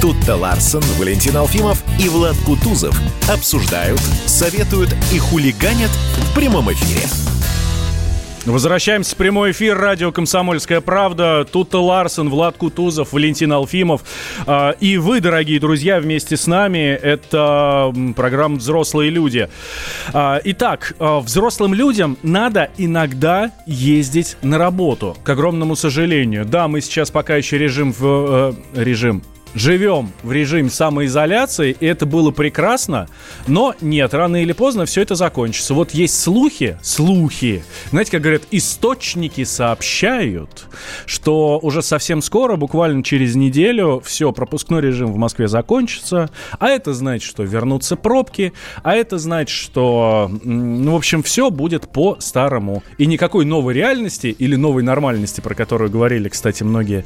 [0.00, 2.94] Тут-то Ларсон, Валентин Алфимов и Влад Кутузов
[3.30, 7.02] обсуждают, советуют и хулиганят в прямом эфире.
[8.44, 9.76] Возвращаемся в прямой эфир.
[9.76, 11.44] Радио «Комсомольская правда».
[11.72, 14.02] Ларсен, Влад Кутузов, Валентин Алфимов.
[14.46, 16.94] А, и вы, дорогие друзья, вместе с нами.
[16.94, 19.48] Это программа «Взрослые люди».
[20.12, 25.16] А, итак, а, взрослым людям надо иногда ездить на работу.
[25.24, 26.44] К огромному сожалению.
[26.44, 28.54] Да, мы сейчас пока еще режим в...
[28.74, 29.24] Э, режим
[29.56, 33.08] живем в режиме самоизоляции, и это было прекрасно,
[33.46, 35.74] но нет, рано или поздно все это закончится.
[35.74, 40.66] Вот есть слухи, слухи, знаете, как говорят, источники сообщают,
[41.06, 46.92] что уже совсем скоро, буквально через неделю, все, пропускной режим в Москве закончится, а это
[46.92, 52.82] значит, что вернутся пробки, а это значит, что, ну, в общем, все будет по-старому.
[52.98, 57.04] И никакой новой реальности или новой нормальности, про которую говорили, кстати, многие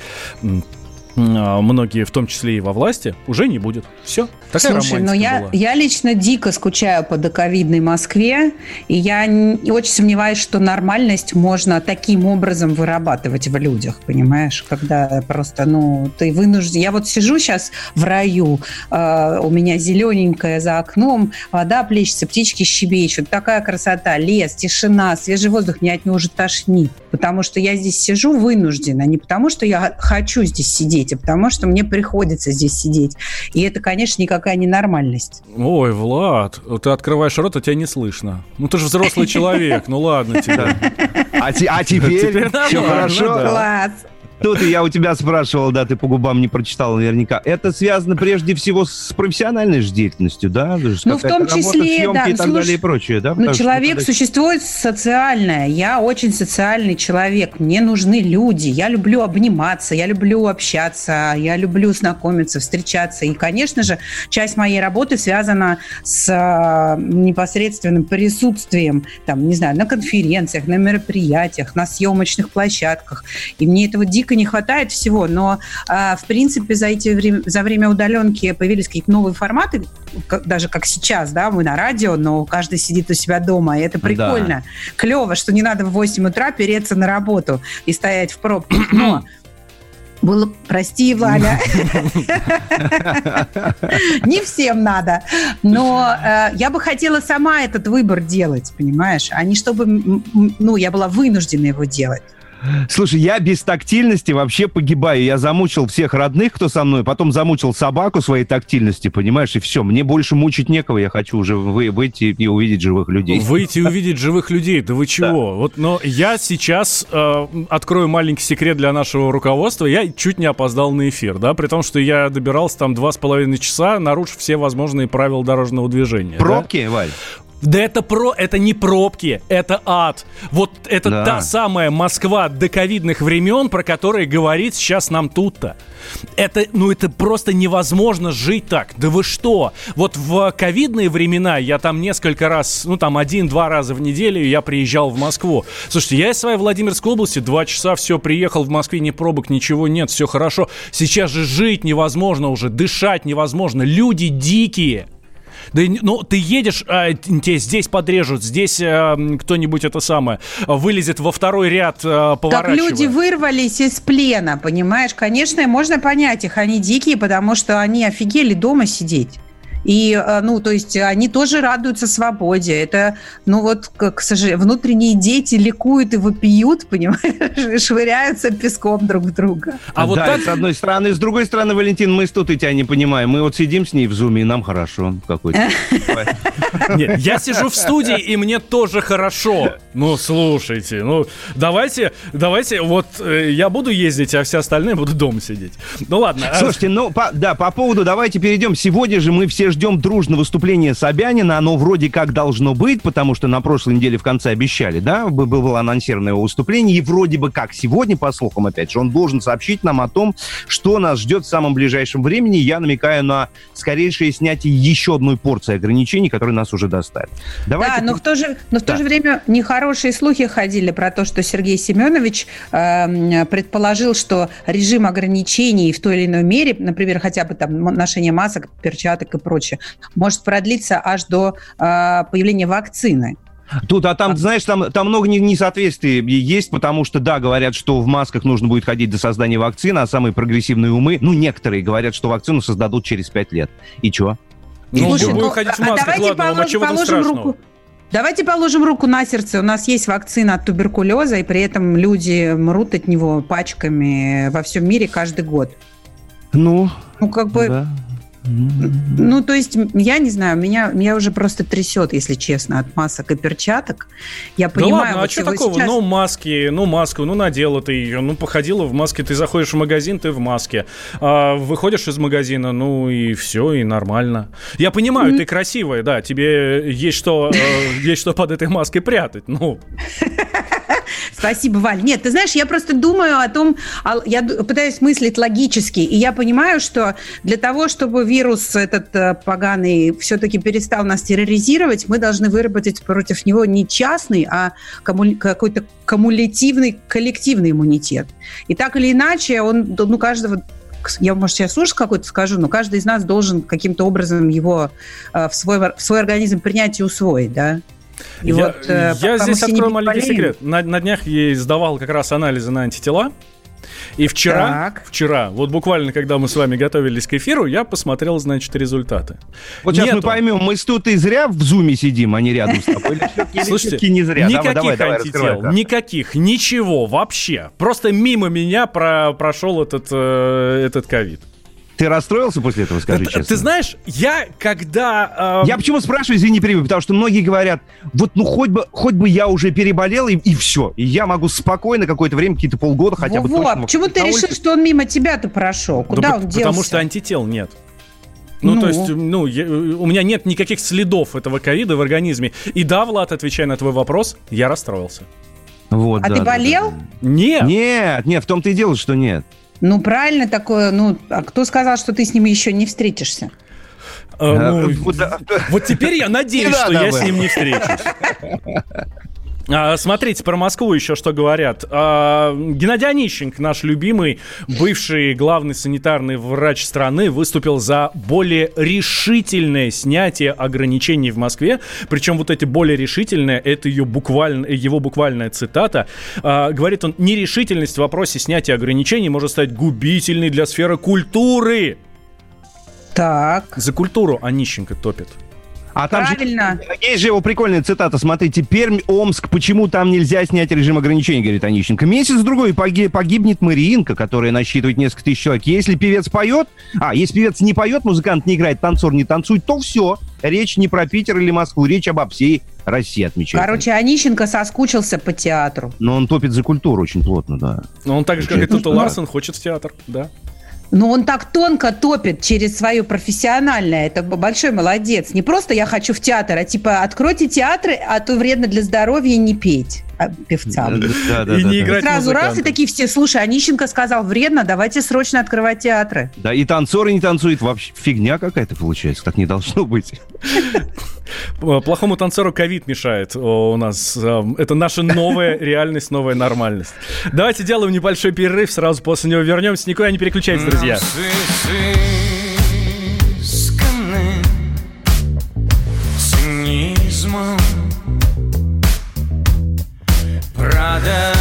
[1.17, 3.85] многие, в том числе и во власти, уже не будет.
[4.05, 4.29] Все.
[4.53, 5.51] Такая Слушай, но ну я, была.
[5.53, 8.53] я лично дико скучаю по доковидной Москве,
[8.89, 14.65] и я не, очень сомневаюсь, что нормальность можно таким образом вырабатывать в людях, понимаешь?
[14.69, 16.81] Когда просто, ну, ты вынужден...
[16.81, 22.65] Я вот сижу сейчас в раю, э, у меня зелененькая за окном, вода плещется, птички
[22.65, 27.77] щебечут, такая красота, лес, тишина, свежий воздух, меня от него уже тошнит, потому что я
[27.77, 32.51] здесь сижу вынуждена, не потому что я хочу здесь сидеть, а потому что мне приходится
[32.51, 33.17] здесь сидеть.
[33.55, 35.43] И это, конечно, никак какая ненормальность.
[35.55, 38.43] Ой, Влад, ты открываешь рот, а тебя не слышно.
[38.57, 40.77] Ну ты же взрослый человек, ну ладно тебе.
[41.33, 43.25] А, а теперь все хорошо?
[43.25, 43.93] Класс.
[44.43, 47.41] Тут я у тебя спрашивал, да, ты по губам не прочитал наверняка.
[47.45, 50.79] Это связано прежде всего с профессиональной же деятельностью, да?
[51.05, 52.31] Ну, в том числе, работа, да.
[52.31, 53.35] И так Слушай, далее и прочее, да?
[53.35, 55.67] Ну, человек что существует социальное.
[55.69, 57.61] Я очень социальный человек.
[57.61, 58.69] Мне нужны люди.
[58.69, 63.25] Я люблю обниматься, я люблю общаться, я люблю знакомиться, встречаться.
[63.25, 63.99] И, конечно же,
[64.31, 71.75] часть моей работы связана с а, непосредственным присутствием, там, не знаю, на конференциях, на мероприятиях,
[71.75, 73.25] на съемочных площадках.
[73.59, 77.43] И мне этого дико дико не хватает всего, но, а, в принципе, за, эти время,
[77.47, 79.85] за время удаленки появились какие-то новые форматы,
[80.45, 83.99] даже как сейчас, да, мы на радио, но каждый сидит у себя дома, и это
[83.99, 84.49] прикольно.
[84.49, 84.63] Да.
[84.97, 88.77] Клево, что не надо в 8 утра переться на работу и стоять в пробке.
[88.93, 89.25] Но
[90.23, 91.59] было, прости, Валя,
[94.27, 95.23] не всем надо,
[95.63, 99.87] но э, я бы хотела сама этот выбор делать, понимаешь, а не чтобы,
[100.59, 102.23] ну, я была вынуждена его делать.
[102.89, 105.23] Слушай, я без тактильности вообще погибаю.
[105.23, 109.83] Я замучил всех родных, кто со мной, потом замучил собаку своей тактильности, понимаешь, и все.
[109.83, 110.99] Мне больше мучить некого.
[110.99, 113.41] Я хочу уже вы, выйти и увидеть живых людей.
[113.51, 114.81] Выйти и увидеть живых людей?
[114.81, 115.27] Да вы чего?
[115.27, 115.57] Да.
[115.57, 119.87] Вот, но я сейчас э, открою маленький секрет для нашего руководства.
[119.87, 123.17] Я чуть не опоздал на эфир, да, при том, что я добирался там два с
[123.17, 126.37] половиной часа, нарушив все возможные правила дорожного движения.
[126.39, 126.91] Пробки, да?
[126.91, 127.11] Валь?
[127.63, 130.25] Да это про, это не пробки, это ад.
[130.51, 131.25] Вот это да.
[131.25, 135.77] та самая Москва до ковидных времен, про которые говорит сейчас нам тут-то.
[136.37, 138.95] Это, ну это просто невозможно жить так.
[138.97, 139.73] Да вы что?
[139.95, 144.63] Вот в ковидные времена я там несколько раз, ну там один-два раза в неделю я
[144.63, 145.67] приезжал в Москву.
[145.89, 149.87] Слушайте, я из своей Владимирской области два часа все приехал в Москве, ни пробок, ничего
[149.87, 150.69] нет, все хорошо.
[150.93, 153.83] Сейчас же жить невозможно уже, дышать невозможно.
[153.83, 155.09] Люди дикие.
[155.73, 161.33] Да, ну, ты едешь, а, тебе здесь подрежут, здесь а, кто-нибудь это самое вылезет во
[161.33, 162.91] второй ряд, а, поворачивая.
[162.91, 165.15] Так люди вырвались из плена, понимаешь?
[165.15, 169.39] Конечно, можно понять их, они дикие, потому что они офигели дома сидеть.
[169.85, 172.75] И, э, ну, то есть они тоже радуются свободе.
[172.81, 173.17] Это,
[173.47, 179.79] ну, вот, к сожалению, внутренние дети ликуют и вопиют, понимаешь, швыряются песком друг в друга.
[179.95, 181.15] А вот да, с одной стороны.
[181.15, 183.31] С другой стороны, Валентин, мы тут и тебя не понимаем.
[183.31, 185.69] Мы вот сидим с ней в зуме, и нам хорошо какой-то.
[186.97, 189.75] Нет, я сижу в студии, и мне тоже хорошо.
[189.95, 195.41] Ну, слушайте, ну, давайте, давайте, вот э, я буду ездить, а все остальные будут дома
[195.41, 195.73] сидеть.
[196.09, 196.49] Ну, ладно.
[196.51, 198.75] А слушайте, ну, да, по поводу, давайте перейдем.
[198.75, 201.59] Сегодня же мы все ждем дружно выступления Собянина.
[201.59, 205.81] Оно вроде как должно быть, потому что на прошлой неделе в конце обещали, да, было
[205.81, 206.97] анонсировано его выступление.
[206.97, 210.35] И вроде бы как сегодня, по слухам, опять же, он должен сообщить нам о том,
[210.67, 212.57] что нас ждет в самом ближайшем времени.
[212.57, 217.29] Я намекаю на скорейшее снятие еще одной порции ограничений, которые нас уже достали.
[217.67, 217.97] Давайте...
[217.99, 218.99] Да, но в то же, но в то да.
[218.99, 225.93] же время нехорошие слухи ходили про то, что Сергей Семенович э, предположил, что режим ограничений
[225.93, 229.79] в той или иной мере, например, хотя бы там ношение масок, перчаток и прочее, прочее,
[230.15, 233.37] может продлиться аж до э, появления вакцины.
[233.89, 238.07] Тут, а там, знаешь, там, там много несоответствий есть, потому что, да, говорят, что в
[238.07, 242.29] масках нужно будет ходить до создания вакцины, а самые прогрессивные умы, ну, некоторые говорят, что
[242.29, 243.71] вакцину создадут через пять лет.
[244.03, 244.37] И чё?
[244.91, 247.57] Ну, Слушай, будем ну, ходить в а масках, а ладно, положим, а чего положим руку,
[248.11, 249.61] Давайте положим руку на сердце.
[249.61, 254.65] У нас есть вакцина от туберкулеза, и при этом люди мрут от него пачками во
[254.65, 255.71] всем мире каждый год.
[256.53, 257.69] Ну, Ну, как бы...
[257.69, 257.87] да.
[258.45, 263.31] Ну, то есть, я не знаю, меня, меня уже просто трясет, если честно, от масок
[263.33, 264.09] и перчаток.
[264.57, 265.75] Я Да понимаю, ладно, а вот что всего такого?
[265.75, 269.73] сейчас- Ну, маски, ну, маску, ну, надела ты ее, ну, походила в маске, ты заходишь
[269.73, 270.87] в магазин, ты в маске.
[271.21, 274.49] А, выходишь из магазина, ну, и все, и нормально.
[274.79, 279.49] Я понимаю, ты красивая, да, тебе есть что, э, есть что под этой маской прятать,
[279.49, 279.79] ну.
[281.33, 282.03] Спасибо, Валь.
[282.03, 283.77] Нет, ты знаешь, я просто думаю о том,
[284.27, 290.17] я пытаюсь мыслить логически, и я понимаю, что для того, чтобы вирус этот э, поганый
[290.19, 297.71] все-таки перестал нас терроризировать, мы должны выработать против него не частный, а какой-то кумулятивный, коллективный
[297.71, 298.27] иммунитет.
[298.69, 300.63] И так или иначе, он, ну, каждого
[301.19, 304.91] я, может, сейчас ужас какой-то скажу, но каждый из нас должен каким-то образом его
[305.33, 307.81] э, в, свой, в свой организм принять и усвоить, да?
[308.43, 310.57] И я вот, э, я мы здесь открою маленький болеем- секрет.
[310.61, 313.33] На, на днях я сдавал как раз анализы на антитела.
[314.17, 315.03] И вчера, Так.
[315.07, 319.39] вчера, вот буквально, когда мы с вами готовились к эфиру, я посмотрел, значит, результаты.
[319.83, 320.27] Вот сейчас мы Нету.
[320.27, 323.19] поймем, мы тут и зря в зуме сидим, а не рядом с тобой.
[323.65, 324.47] Слушайте, не зря.
[324.47, 325.77] никаких Давай, давай, давай, антител, карты.
[325.77, 327.71] никаких, ничего вообще.
[327.79, 331.41] Просто мимо меня про- прошел этот, э, этот ковид.
[332.01, 333.45] Ты расстроился после этого, скажи Ты- честно?
[333.45, 335.63] Ты знаешь, я когда...
[335.65, 337.83] э, Я почему спрашиваю, извини, перебью, потому что многие говорят,
[338.15, 340.95] вот ну хоть бы, хоть бы я уже переболел, и, и все.
[340.97, 344.45] И я могу спокойно какое-то время, какие-то полгода хотя бы Во-во, точно почему ты решил,
[344.47, 344.55] улице.
[344.55, 345.99] что он мимо тебя-то прошел?
[346.01, 346.59] да Куда по- он делся?
[346.61, 347.71] Потому что антител нет.
[348.63, 348.81] Ну, Ну.
[348.81, 352.53] то есть, ну, я- у меня нет никаких следов этого ковида в организме.
[352.73, 355.25] И да, Влад, отвечая на твой вопрос, я расстроился.
[355.91, 356.93] Вот, А да, ты да, болел?
[357.21, 357.29] да.
[357.29, 357.63] Нет.
[357.65, 359.45] Нет, нет, в том-то и дело, что нет.
[359.81, 360.91] Ну, правильно такое.
[360.91, 363.51] Ну, а кто сказал, что ты с ним еще не встретишься?
[364.39, 368.01] Э, ну, Э, вот, теперь я надеюсь, что я с ним не встречусь.
[369.73, 371.85] А, Смотрите, про Москву еще что говорят.
[371.91, 380.53] А, Геннадий Онищенко, наш любимый, бывший главный санитарный врач страны, выступил за более решительное снятие
[380.53, 381.79] ограничений в Москве.
[382.09, 386.07] Причем вот эти более решительные, это ее буквально, его буквальная цитата.
[386.43, 391.99] А, Говорит он, нерешительность в вопросе снятия ограничений может стать губительной для сферы культуры.
[393.15, 393.75] Так.
[393.77, 395.29] За культуру Онищенко топит.
[395.95, 396.37] А там же-
[397.01, 398.17] есть же его прикольная цитата.
[398.19, 402.07] Смотрите, Пермь, Омск, почему там нельзя снять режим ограничений, говорит Онищенко.
[402.07, 405.65] Месяц-другой поги- погибнет Мариинка, которая насчитывает несколько тысяч человек.
[405.65, 406.69] Если певец поет,
[407.01, 410.19] а, если певец не поет, музыкант не играет, танцор не танцует, то все.
[410.43, 413.63] Речь не про Питер или Москву, речь обо всей России отмечает.
[413.65, 415.93] Короче, Онищенко соскучился по театру.
[415.99, 417.83] Но он топит за культуру очень плотно, да.
[418.07, 418.89] Но он так же, как и Тута.
[418.89, 420.31] Ларсон, хочет в театр, да.
[420.91, 424.07] Но он так тонко топит через свое профессиональное.
[424.07, 425.33] Это большой молодец.
[425.33, 429.37] Не просто я хочу в театр, а типа откройте театры, а то вредно для здоровья
[429.37, 431.01] не петь певцам.
[431.29, 434.65] Да, да, И да, не играть Сразу раз и такие все, слушай, Онищенко сказал, вредно,
[434.65, 436.31] давайте срочно открывать театры.
[436.37, 437.61] Да, и танцоры не танцуют.
[437.61, 439.25] Вообще фигня какая-то получается.
[439.25, 440.21] Так не должно быть.
[441.63, 444.17] Э, Плохому танцору ковид мешает о, у нас.
[444.21, 446.93] э, Это наша новая реальность, новая нормальность.
[447.33, 449.89] Давайте сделаем небольшой перерыв, сразу после него вернемся.
[449.89, 450.99] Никуда не переключайтесь, друзья.
[456.19, 457.57] Цинизмом
[461.03, 461.40] Yeah.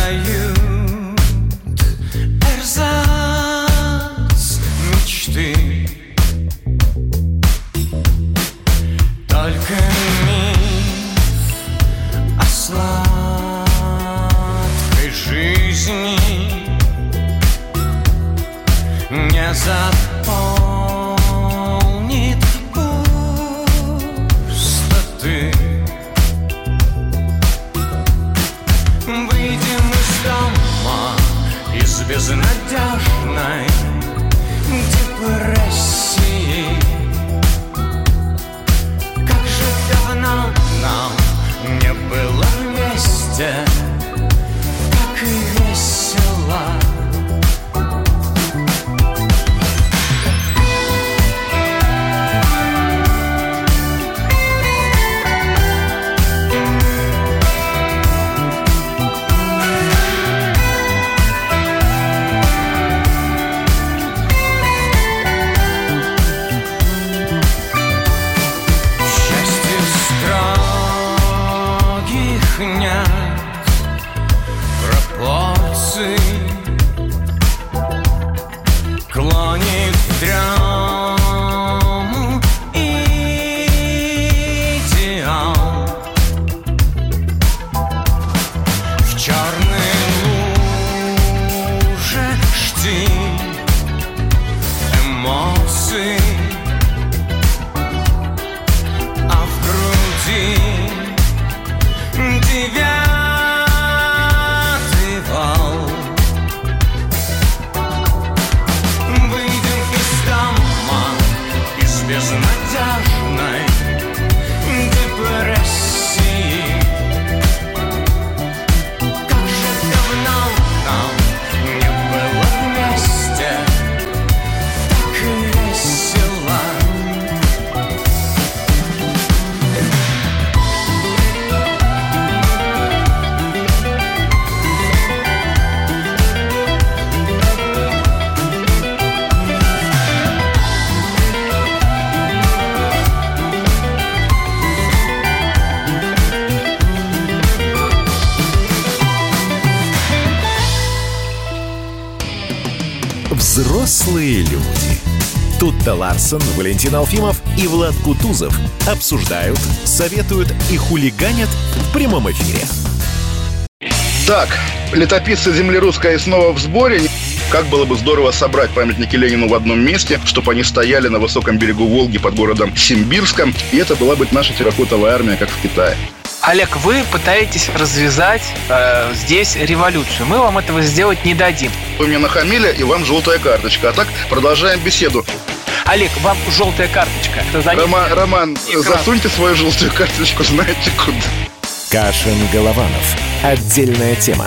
[80.20, 80.59] Клонит
[156.32, 158.56] Ларсон, Валентин Алфимов и Влад Кутузов
[158.88, 162.68] обсуждают, советуют и хулиганят в прямом эфире.
[164.28, 164.48] Так,
[164.94, 167.02] летописцы земли русской снова в сборе.
[167.52, 171.58] Как было бы здорово собрать памятники Ленину в одном месте, чтобы они стояли на высоком
[171.58, 175.98] берегу Волги под городом Симбирском, и это была бы наша терракотовая армия, как в Китае.
[176.42, 180.28] Олег, вы пытаетесь развязать э, здесь революцию.
[180.28, 181.72] Мы вам этого сделать не дадим.
[181.98, 183.90] Вы мне нахамили, и вам желтая карточка.
[183.90, 185.26] А так продолжаем беседу.
[185.90, 187.44] Олег, вам желтая карточка.
[187.54, 188.84] Рома- Роман, Экран.
[188.84, 191.18] засуньте свою желтую карточку, знаете куда.
[191.90, 193.16] Кашин Голованов.
[193.44, 194.46] Отдельная тема.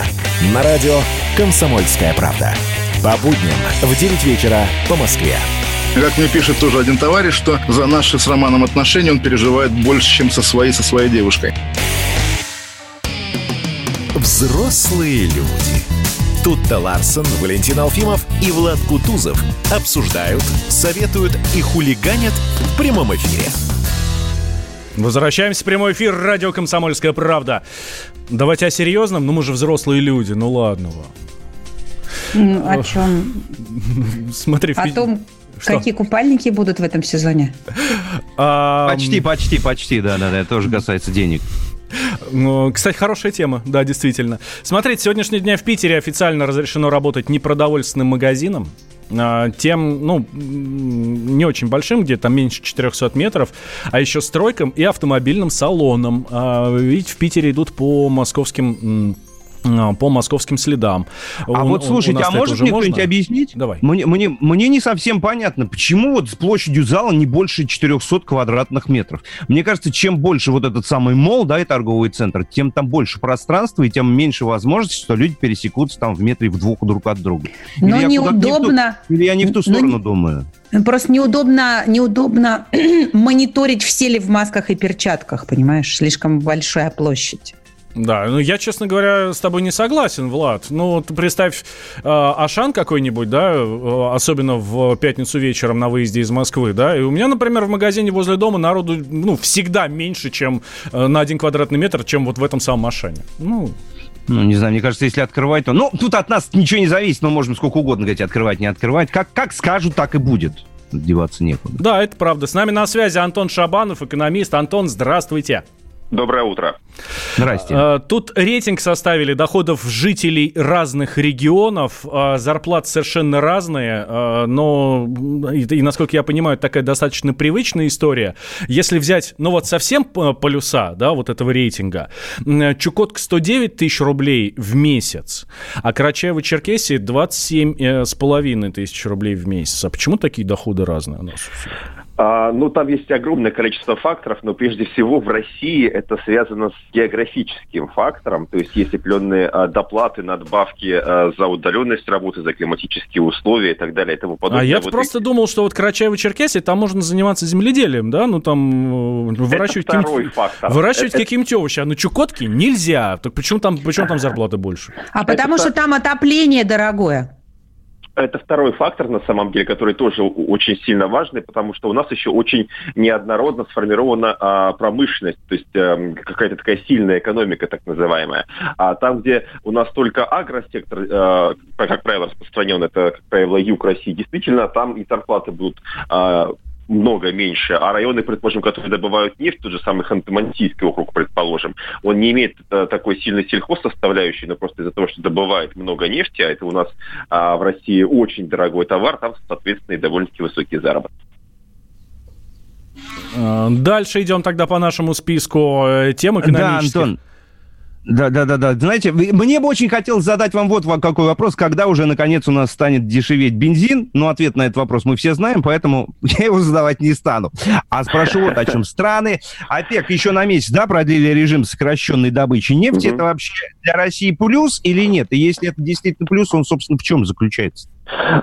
[0.54, 1.00] На радио
[1.36, 2.54] «Комсомольская правда».
[3.02, 5.36] По будням в 9 вечера по Москве.
[5.96, 10.08] Как мне пишет тоже один товарищ, что за наши с Романом отношения он переживает больше,
[10.18, 11.52] чем со своей, со своей девушкой.
[14.14, 15.82] Взрослые люди.
[16.44, 19.40] Тут-то Ларсон, Валентин Алфимов и Влад Кутузов
[19.72, 23.48] обсуждают, советуют и хулиганят в прямом эфире.
[24.96, 26.16] Возвращаемся в прямой эфир.
[26.16, 27.62] Радио «Комсомольская правда».
[28.28, 29.24] Давайте о серьезном.
[29.24, 30.32] Ну, мы же взрослые люди.
[30.32, 31.06] Ну, ладно вам.
[32.34, 33.44] Ну, О чем?
[34.32, 35.20] Смотри, О том,
[35.60, 35.78] Что?
[35.78, 37.54] какие купальники будут в этом сезоне.
[38.36, 41.40] Почти, почти, почти, да-да-да, это тоже касается денег.
[42.30, 44.38] Ну, Кстати, хорошая тема, да, действительно.
[44.62, 48.68] Смотрите, с сегодняшнего дня в Питере официально разрешено работать непродовольственным магазином.
[49.10, 53.50] а, Тем, ну, не очень большим, где там меньше 400 метров,
[53.90, 56.26] а еще стройкам и автомобильным салоном.
[56.30, 59.16] А, Видите, в Питере идут по московским
[59.62, 61.06] по московским следам.
[61.46, 63.52] А У- вот у слушайте, а может мне кто-нибудь объяснить?
[63.54, 63.78] Давай.
[63.80, 68.88] Мне, мне, мне не совсем понятно, почему вот с площадью зала не больше 400 квадратных
[68.88, 69.22] метров.
[69.48, 73.20] Мне кажется, чем больше вот этот самый мол, да, и торговый центр, тем там больше
[73.20, 77.20] пространства и тем меньше возможности, что люди пересекутся там в метре в двух друг от
[77.20, 77.48] друга.
[77.80, 78.98] Или Но я куда-то не в ту- неудобно.
[79.08, 80.46] Или я не в ту Ну, сторону не- думаю.
[80.84, 82.66] Просто неудобно, неудобно
[83.12, 85.94] мониторить все ли в масках и перчатках, понимаешь?
[85.96, 87.54] Слишком большая площадь.
[87.94, 90.66] Да, ну я, честно говоря, с тобой не согласен, Влад.
[90.70, 91.62] Ну, вот представь
[91.98, 97.02] э, Ашан какой-нибудь, да, э, особенно в пятницу вечером на выезде из Москвы, да, и
[97.02, 101.38] у меня, например, в магазине возле дома народу, ну, всегда меньше, чем э, на один
[101.38, 103.22] квадратный метр, чем вот в этом самом Ашане.
[103.38, 103.70] Ну,
[104.28, 105.72] Ну, не знаю, мне кажется, если открывать, то...
[105.72, 109.10] Ну, тут от нас ничего не зависит, но можем сколько угодно говорить, открывать, не открывать.
[109.10, 110.52] Как, как скажут, так и будет.
[110.92, 111.74] Деваться некуда.
[111.78, 112.46] да, это правда.
[112.46, 114.52] С нами на связи Антон Шабанов, экономист.
[114.54, 115.64] Антон, здравствуйте.
[116.12, 116.76] Доброе утро.
[117.38, 117.74] Здрасте.
[117.74, 122.04] Э, Тут рейтинг составили доходов жителей разных регионов.
[122.04, 125.08] Э, Зарплаты совершенно разные, э, но,
[125.50, 128.36] и, насколько я понимаю, это такая достаточно привычная история.
[128.68, 132.10] Если взять, ну вот совсем полюса, да, вот этого рейтинга,
[132.78, 135.46] Чукотка 109 тысяч рублей в месяц,
[135.82, 139.82] а Карачаево-Черкесия 27 э, с половиной тысяч рублей в месяц.
[139.86, 141.40] А почему такие доходы разные у нас?
[142.18, 146.92] А, ну, там есть огромное количество факторов, но прежде всего в России это связано с
[146.92, 148.46] географическим фактором.
[148.46, 153.74] То есть есть определенные а, доплаты, надбавки а, за удаленность работы, за климатические условия и
[153.74, 154.60] так далее и тому подобное.
[154.60, 159.30] А я Вот просто думал, что вот Карачаево-Черкесия, там можно заниматься земледелием, да, ну там
[159.30, 160.70] э, выращивать Это второй какие-нибудь- фактор.
[160.70, 163.16] выращивать Это- какие-нибудь овощи, а на Чукотке нельзя.
[163.22, 164.92] Так почему там, почему там зарплаты больше?
[165.12, 167.38] А потому Это- что там отопление дорогое.
[168.14, 172.10] Это второй фактор, на самом деле, который тоже очень сильно важный, потому что у нас
[172.10, 178.46] еще очень неоднородно сформирована а, промышленность, то есть эм, какая-то такая сильная экономика, так называемая.
[178.76, 183.84] А там, где у нас только агросектор, э, как правило, распространен, это, как правило, юг
[183.84, 186.50] России, действительно, там и зарплаты будут а,
[186.88, 192.20] много меньше, а районы, предположим, которые добывают нефть, тот же самый Ханты-Мансийский округ, предположим, он
[192.20, 196.50] не имеет э, такой сильной сельхозсоставляющей, но просто из-за того, что добывает много нефти, а
[196.50, 196.88] это у нас
[197.30, 201.16] а, в России очень дорогой товар, там, соответственно, и довольно-таки высокие заработки.
[203.34, 206.96] Э, Дальше идем тогда по нашему списку э, тем Да, экономических.
[206.96, 207.20] Антон.
[208.04, 208.74] Да, да, да, да.
[208.74, 212.72] Знаете, мне бы очень хотелось задать вам вот какой вопрос, когда уже наконец у нас
[212.72, 214.10] станет дешеветь бензин.
[214.12, 217.52] Но ответ на этот вопрос мы все знаем, поэтому я его задавать не стану.
[217.88, 218.82] А спрошу вот о чем.
[218.84, 223.06] Страны ОПЕК еще на месяц, да, продлили режим сокращенной добычи нефти.
[223.06, 223.14] Мгм.
[223.14, 225.28] Это вообще для России плюс или нет?
[225.30, 227.88] И если это действительно плюс, он, собственно, в чем заключается?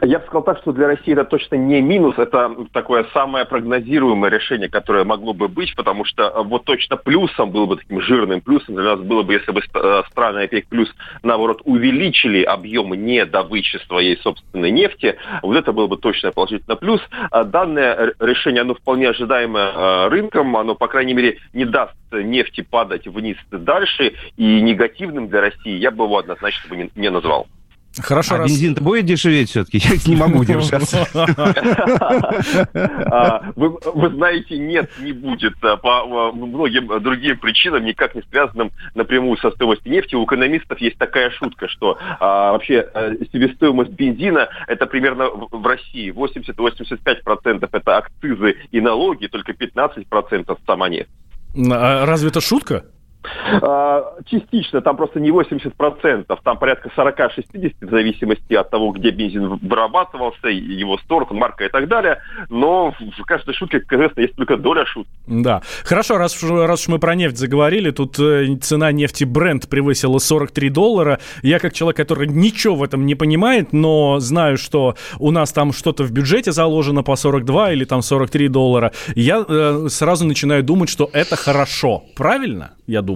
[0.01, 4.31] Я бы сказал так, что для России это точно не минус, это такое самое прогнозируемое
[4.31, 8.41] решение, которое могло бы быть, потому что э, вот точно плюсом, было бы таким жирным
[8.41, 10.89] плюсом для нас было бы, если бы э, страны ОПЕК плюс,
[11.23, 17.01] наоборот, увеличили объемы недобычи своей собственной нефти, вот это было бы точно положительно плюс.
[17.29, 22.61] А Данное решение, оно вполне ожидаемое э, рынком, оно, по крайней мере, не даст нефти
[22.61, 27.47] падать вниз дальше, и негативным для России я бы его однозначно не назвал.
[27.97, 29.77] Хорошо, а раз- бензин-то будет дешеветь все-таки?
[29.83, 31.07] Я не могу удержаться.
[33.11, 38.71] А, Вы, знаете, нет, не будет а, по а, многим другим причинам, никак не связанным
[38.93, 40.15] напрямую со стоимостью нефти.
[40.15, 47.69] У экономистов есть такая шутка, что вообще а, себестоимость бензина это примерно в России 80-85%
[47.71, 51.09] это акцизы и налоги, только 15% сама нефть.
[51.71, 52.85] А Разве это шутка?
[53.61, 59.59] А, Частично, там просто не 80%, там порядка 40-60 в зависимости от того, где бензин
[59.61, 62.19] вырабатывался, его сорт, марка и так далее.
[62.49, 65.11] Но в каждой шутке, известно, есть только доля шутки.
[65.27, 65.61] Да.
[65.83, 70.69] Хорошо, раз, раз уж мы про нефть заговорили, тут э, цена нефти Brent превысила 43
[70.69, 71.19] доллара.
[71.41, 75.73] Я как человек, который ничего в этом не понимает, но знаю, что у нас там
[75.73, 80.89] что-то в бюджете заложено по 42 или там 43 доллара, я э, сразу начинаю думать,
[80.89, 82.03] что это хорошо.
[82.15, 82.71] Правильно?
[82.87, 83.08] Я думаю.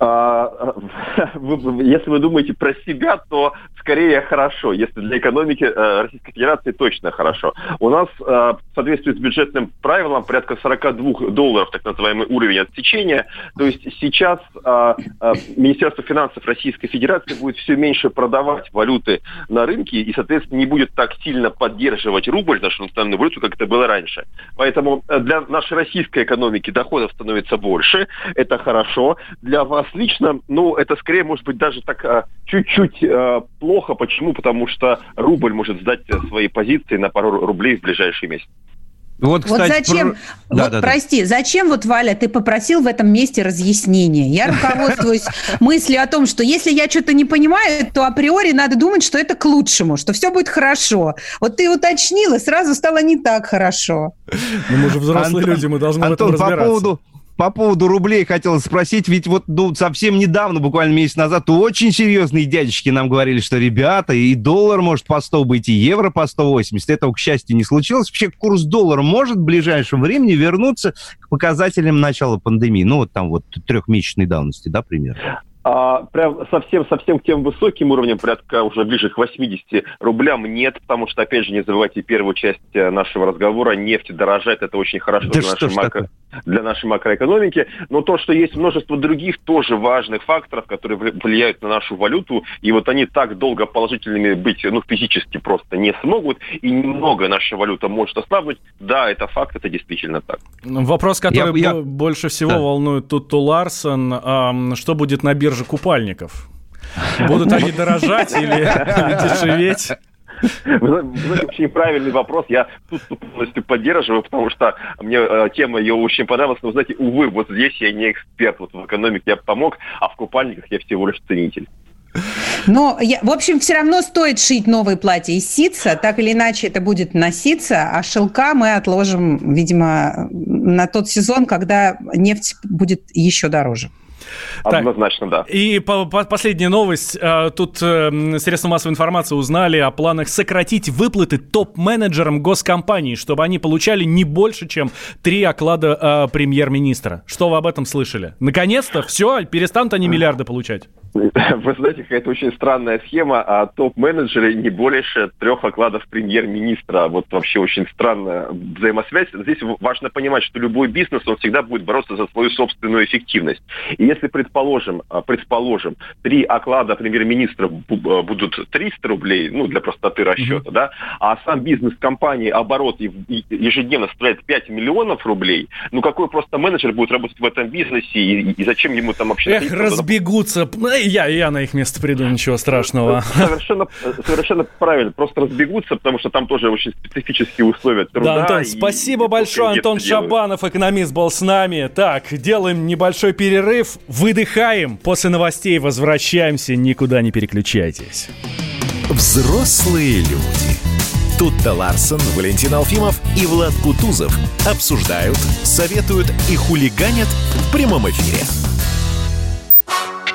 [0.00, 0.74] А,
[1.34, 3.52] вы- вы- Если вы думаете про себя, то
[3.88, 4.74] скорее хорошо.
[4.74, 7.54] Если для экономики э, Российской Федерации точно хорошо.
[7.80, 13.26] У нас э, в соответствии с бюджетным правилам порядка 42 долларов, так называемый уровень отсечения.
[13.56, 19.64] То есть сейчас э, э, Министерство финансов Российской Федерации будет все меньше продавать валюты на
[19.64, 23.86] рынке и, соответственно, не будет так сильно поддерживать рубль, нашу национальную валюту, как это было
[23.86, 24.26] раньше.
[24.58, 28.06] Поэтому э, для нашей российской экономики доходов становится больше.
[28.34, 29.16] Это хорошо.
[29.40, 33.77] Для вас лично, ну, это скорее может быть даже так э, чуть-чуть э, плохо.
[33.80, 34.32] Почему?
[34.32, 38.48] Потому что рубль может сдать э, свои позиции на пару рублей в ближайший месяц.
[39.18, 40.14] Вот, Вот зачем,
[40.48, 44.28] вот прости, зачем вот, Валя, ты попросил в этом месте разъяснения?
[44.28, 45.24] Я руководствуюсь
[45.60, 49.34] мыслью о том, что если я что-то не понимаю, то априори надо думать, что это
[49.34, 51.14] к лучшему, что все будет хорошо.
[51.40, 54.12] Вот ты уточнил, и сразу стало не так хорошо.
[54.70, 56.68] Ну, мы же взрослые Антон, люди, мы должны Антон, в этом по разбираться.
[56.68, 57.00] поводу,
[57.38, 62.46] по поводу рублей хотел спросить, ведь вот ну, совсем недавно, буквально месяц назад, очень серьезные
[62.46, 66.90] дядечки нам говорили, что, ребята, и доллар может по 100 быть, и евро по 180.
[66.90, 68.08] Этого, к счастью, не случилось.
[68.08, 72.82] Вообще курс доллара может в ближайшем времени вернуться к показателям начала пандемии?
[72.82, 75.40] Ну, вот там вот трехмесячной давности, да, примерно?
[75.70, 81.08] А, прям совсем-совсем к тем высоким уровням, порядка уже ближе к 80 рублям нет, потому
[81.08, 85.28] что, опять же, не забывайте первую часть э, нашего разговора, нефть дорожает, это очень хорошо
[85.28, 86.10] Да для, нашей макро- такое?
[86.44, 91.62] Для нашей макроэкономики, но то, что есть множество других тоже важных факторов, которые вли- влияют
[91.62, 96.38] на нашу валюту, и вот они так долго положительными быть, ну, физически просто не смогут,
[96.60, 100.40] и немного наша валюта может ослабнуть, да, это факт, это действительно так.
[100.64, 102.58] Вопрос, который Я- я- бо- больше всего Да.
[102.58, 106.48] волнует тут Ларсон, ам, что будет на бирже купальников?
[107.26, 108.64] Будут они дорожать или
[109.22, 109.92] дешеветь?
[110.64, 111.02] Вы
[111.46, 112.46] очень правильный вопрос.
[112.48, 116.60] Я тут полностью поддерживаю, потому что мне э, тема ее очень понравилась.
[116.62, 118.58] Но, знаете, увы, вот здесь я не эксперт.
[118.60, 121.68] Вот в экономике я помог, а в купальниках я всего лишь ценитель.
[122.66, 126.66] Но, я, в общем, все равно стоит шить новые платья из ситца, так или иначе
[126.66, 133.48] это будет носиться, а шелка мы отложим, видимо, на тот сезон, когда нефть будет еще
[133.48, 133.90] дороже.
[134.64, 135.44] Однозначно, да.
[135.48, 137.16] И по- по- последняя новость.
[137.20, 143.58] А, Тут э, средства массовой информации узнали о планах сократить выплаты топ-менеджерам госкомпаний, чтобы они
[143.58, 144.90] получали не больше, чем
[145.22, 147.22] три оклада э, премьер-министра.
[147.26, 148.34] Что вы об этом слышали?
[148.40, 150.88] Наконец-то все, перестанут они миллиарды получать.
[151.56, 157.08] Вы знаете, какая-то очень странная схема, а топ-менеджеры не больше трех окладов премьер-министра.
[157.08, 159.28] Вот вообще очень странная взаимосвязь.
[159.32, 163.62] Здесь важно понимать, что любой бизнес, он всегда будет бороться за свою собственную эффективность.
[163.96, 170.24] И если, предположим, а, предположим, три оклада премьер-министра а, будут 300 рублей, ну, для простоты
[170.24, 170.90] расчета, да,
[171.20, 177.10] а сам бизнес компании оборот ежедневно составляет 5 миллионов рублей, ну, какой просто менеджер будет
[177.10, 179.52] работать в этом бизнесе и, и зачем ему там вообще...
[179.52, 180.68] Эх, разбегутся.
[181.08, 183.22] Ну, Я, я на их место приду, ничего страшного.
[183.34, 183.86] Совершенно,
[184.26, 185.12] совершенно правильно.
[185.12, 188.34] Просто разбегутся, потому что там тоже очень специфические условия труда.
[188.34, 189.70] Да, Антон, и- спасибо и большое.
[189.70, 190.24] Антон делают.
[190.26, 191.90] Шабанов, экономист, был с нами.
[191.94, 194.96] Так, делаем небольшой перерыв, выдыхаем.
[194.98, 198.28] После новостей возвращаемся, никуда не переключайтесь.
[199.08, 200.76] Взрослые люди.
[201.38, 204.36] Тут-то Ларсон, Валентин Алфимов и Влад Кутузов
[204.66, 208.44] обсуждают, советуют и хулиганят в прямом эфире.